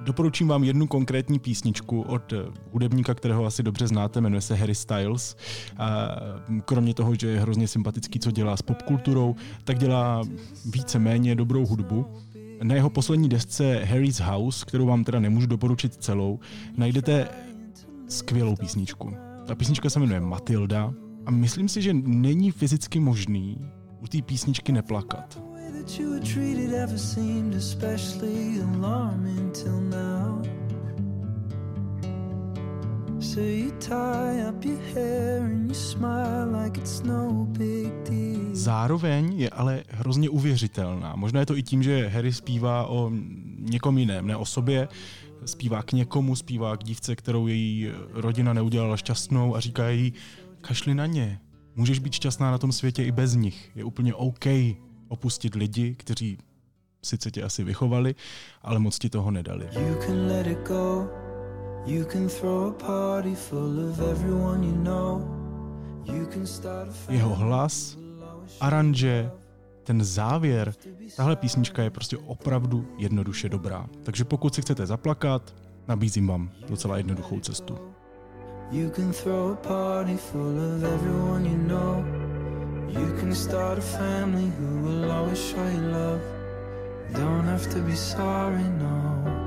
Doporučím 0.03 0.47
vám 0.47 0.63
jednu 0.63 0.87
konkrétní 0.87 1.39
písničku 1.39 2.01
od 2.01 2.33
hudebníka, 2.71 3.13
kterého 3.13 3.45
asi 3.45 3.63
dobře 3.63 3.87
znáte, 3.87 4.21
jmenuje 4.21 4.41
se 4.41 4.55
Harry 4.55 4.75
Styles. 4.75 5.35
Kromě 6.65 6.93
toho, 6.93 7.15
že 7.15 7.27
je 7.27 7.39
hrozně 7.39 7.67
sympatický, 7.67 8.19
co 8.19 8.31
dělá 8.31 8.57
s 8.57 8.61
popkulturou, 8.61 9.35
tak 9.63 9.77
dělá 9.77 10.23
více 10.65 10.99
méně 10.99 11.35
dobrou 11.35 11.65
hudbu. 11.65 12.05
Na 12.63 12.75
jeho 12.75 12.89
poslední 12.89 13.29
desce 13.29 13.85
Harry's 13.85 14.19
House, 14.19 14.65
kterou 14.65 14.85
vám 14.85 15.03
teda 15.03 15.19
nemůžu 15.19 15.47
doporučit 15.47 15.95
celou, 15.95 16.39
najdete 16.77 17.27
skvělou 18.07 18.55
písničku. 18.55 19.13
Ta 19.47 19.55
písnička 19.55 19.89
se 19.89 19.99
jmenuje 19.99 20.19
Matilda 20.19 20.93
a 21.25 21.31
myslím 21.31 21.69
si, 21.69 21.81
že 21.81 21.93
není 21.93 22.51
fyzicky 22.51 22.99
možný 22.99 23.57
u 24.01 24.07
té 24.07 24.21
písničky 24.21 24.71
neplakat. 24.71 25.41
you 25.99 26.11
were 26.11 26.19
treated 26.19 26.73
ever 26.73 26.97
seemed 26.97 27.55
especially 27.55 28.59
alarming 28.59 29.53
till 29.53 29.79
now. 29.79 30.16
So 33.37 33.43
you 33.43 33.71
tie 33.71 34.49
up 34.49 34.65
your 34.65 34.79
hair 34.95 35.41
and 35.43 35.67
you 35.67 35.73
smile 35.73 36.63
like 36.63 36.81
it's 36.81 37.03
no 37.03 37.45
big 37.45 37.93
deal. 38.09 38.55
Zároveň 38.55 39.33
je 39.33 39.49
ale 39.49 39.83
hrozně 39.89 40.29
uvěřitelná. 40.29 41.15
Možná 41.15 41.39
je 41.39 41.45
to 41.45 41.57
i 41.57 41.63
tím, 41.63 41.83
že 41.83 42.07
Harry 42.07 42.33
zpívá 42.33 42.87
o 42.87 43.11
někom 43.59 43.97
jiném, 43.97 44.27
ne 44.27 44.35
o 44.35 44.45
sobě. 44.45 44.87
Zpívá 45.45 45.83
k 45.83 45.91
někomu, 45.91 46.35
zpívá 46.35 46.77
k 46.77 46.83
dívce, 46.83 47.15
kterou 47.15 47.47
její 47.47 47.91
rodina 48.13 48.53
neudělala 48.53 48.97
šťastnou 48.97 49.55
a 49.55 49.59
říká 49.59 49.89
jí, 49.89 50.13
kašli 50.61 50.95
na 50.95 51.05
ně, 51.05 51.39
můžeš 51.75 51.99
být 51.99 52.13
šťastná 52.13 52.51
na 52.51 52.57
tom 52.57 52.71
světě 52.71 53.03
i 53.03 53.11
bez 53.11 53.35
nich. 53.35 53.71
Je 53.75 53.83
úplně 53.83 54.13
OK 54.13 54.45
opustit 55.07 55.55
lidi, 55.55 55.95
kteří 55.95 56.37
sice 57.03 57.31
tě 57.31 57.43
asi 57.43 57.63
vychovali, 57.63 58.15
ale 58.61 58.79
moc 58.79 58.99
ti 58.99 59.09
toho 59.09 59.31
nedali. 59.31 59.65
You 59.65 59.95
can 60.05 60.27
let 60.27 60.47
it 60.47 60.67
go. 60.67 61.26
You 61.87 62.05
can 62.05 62.27
throw 62.27 62.67
a 62.67 62.71
party 62.71 63.35
full 63.35 63.89
of 63.89 64.01
everyone 64.01 64.63
you 64.63 64.75
know. 64.75 65.21
You 66.03 66.25
can 66.25 66.47
start 66.47 66.89
a 67.07 67.11
Jeho 67.11 67.35
hlas, 67.35 67.97
aranže, 68.59 69.31
ten 69.83 70.03
závěr, 70.03 70.73
tahle 71.17 71.35
písnička 71.35 71.83
je 71.83 71.89
prostě 71.89 72.17
opravdu 72.17 72.85
jednoduše 72.97 73.49
dobrá. 73.49 73.85
Takže 74.03 74.23
pokud 74.23 74.55
si 74.55 74.61
chcete 74.61 74.85
zaplakat, 74.85 75.55
nabízím 75.87 76.27
vám 76.27 76.49
docela 76.69 76.97
jednoduchou 76.97 77.39
cestu. 77.39 77.77
You 78.71 78.89
can 78.89 79.11
throw 79.11 79.51
a 79.51 79.55
party 79.55 80.17
full 80.17 80.59
of 80.59 80.83
everyone 80.83 81.49
you 81.49 81.57
know. 81.57 82.03
You 82.87 83.19
can 83.19 83.35
start 83.35 83.77
a 83.77 83.81
family 83.81 84.51
who 84.59 84.81
will 84.81 85.11
always 85.11 85.39
show 85.39 85.67
you 85.67 85.91
love. 85.91 86.21
Don't 87.13 87.45
have 87.45 87.73
to 87.73 87.79
be 87.79 87.95
sorry, 87.95 88.63
no. 88.79 89.46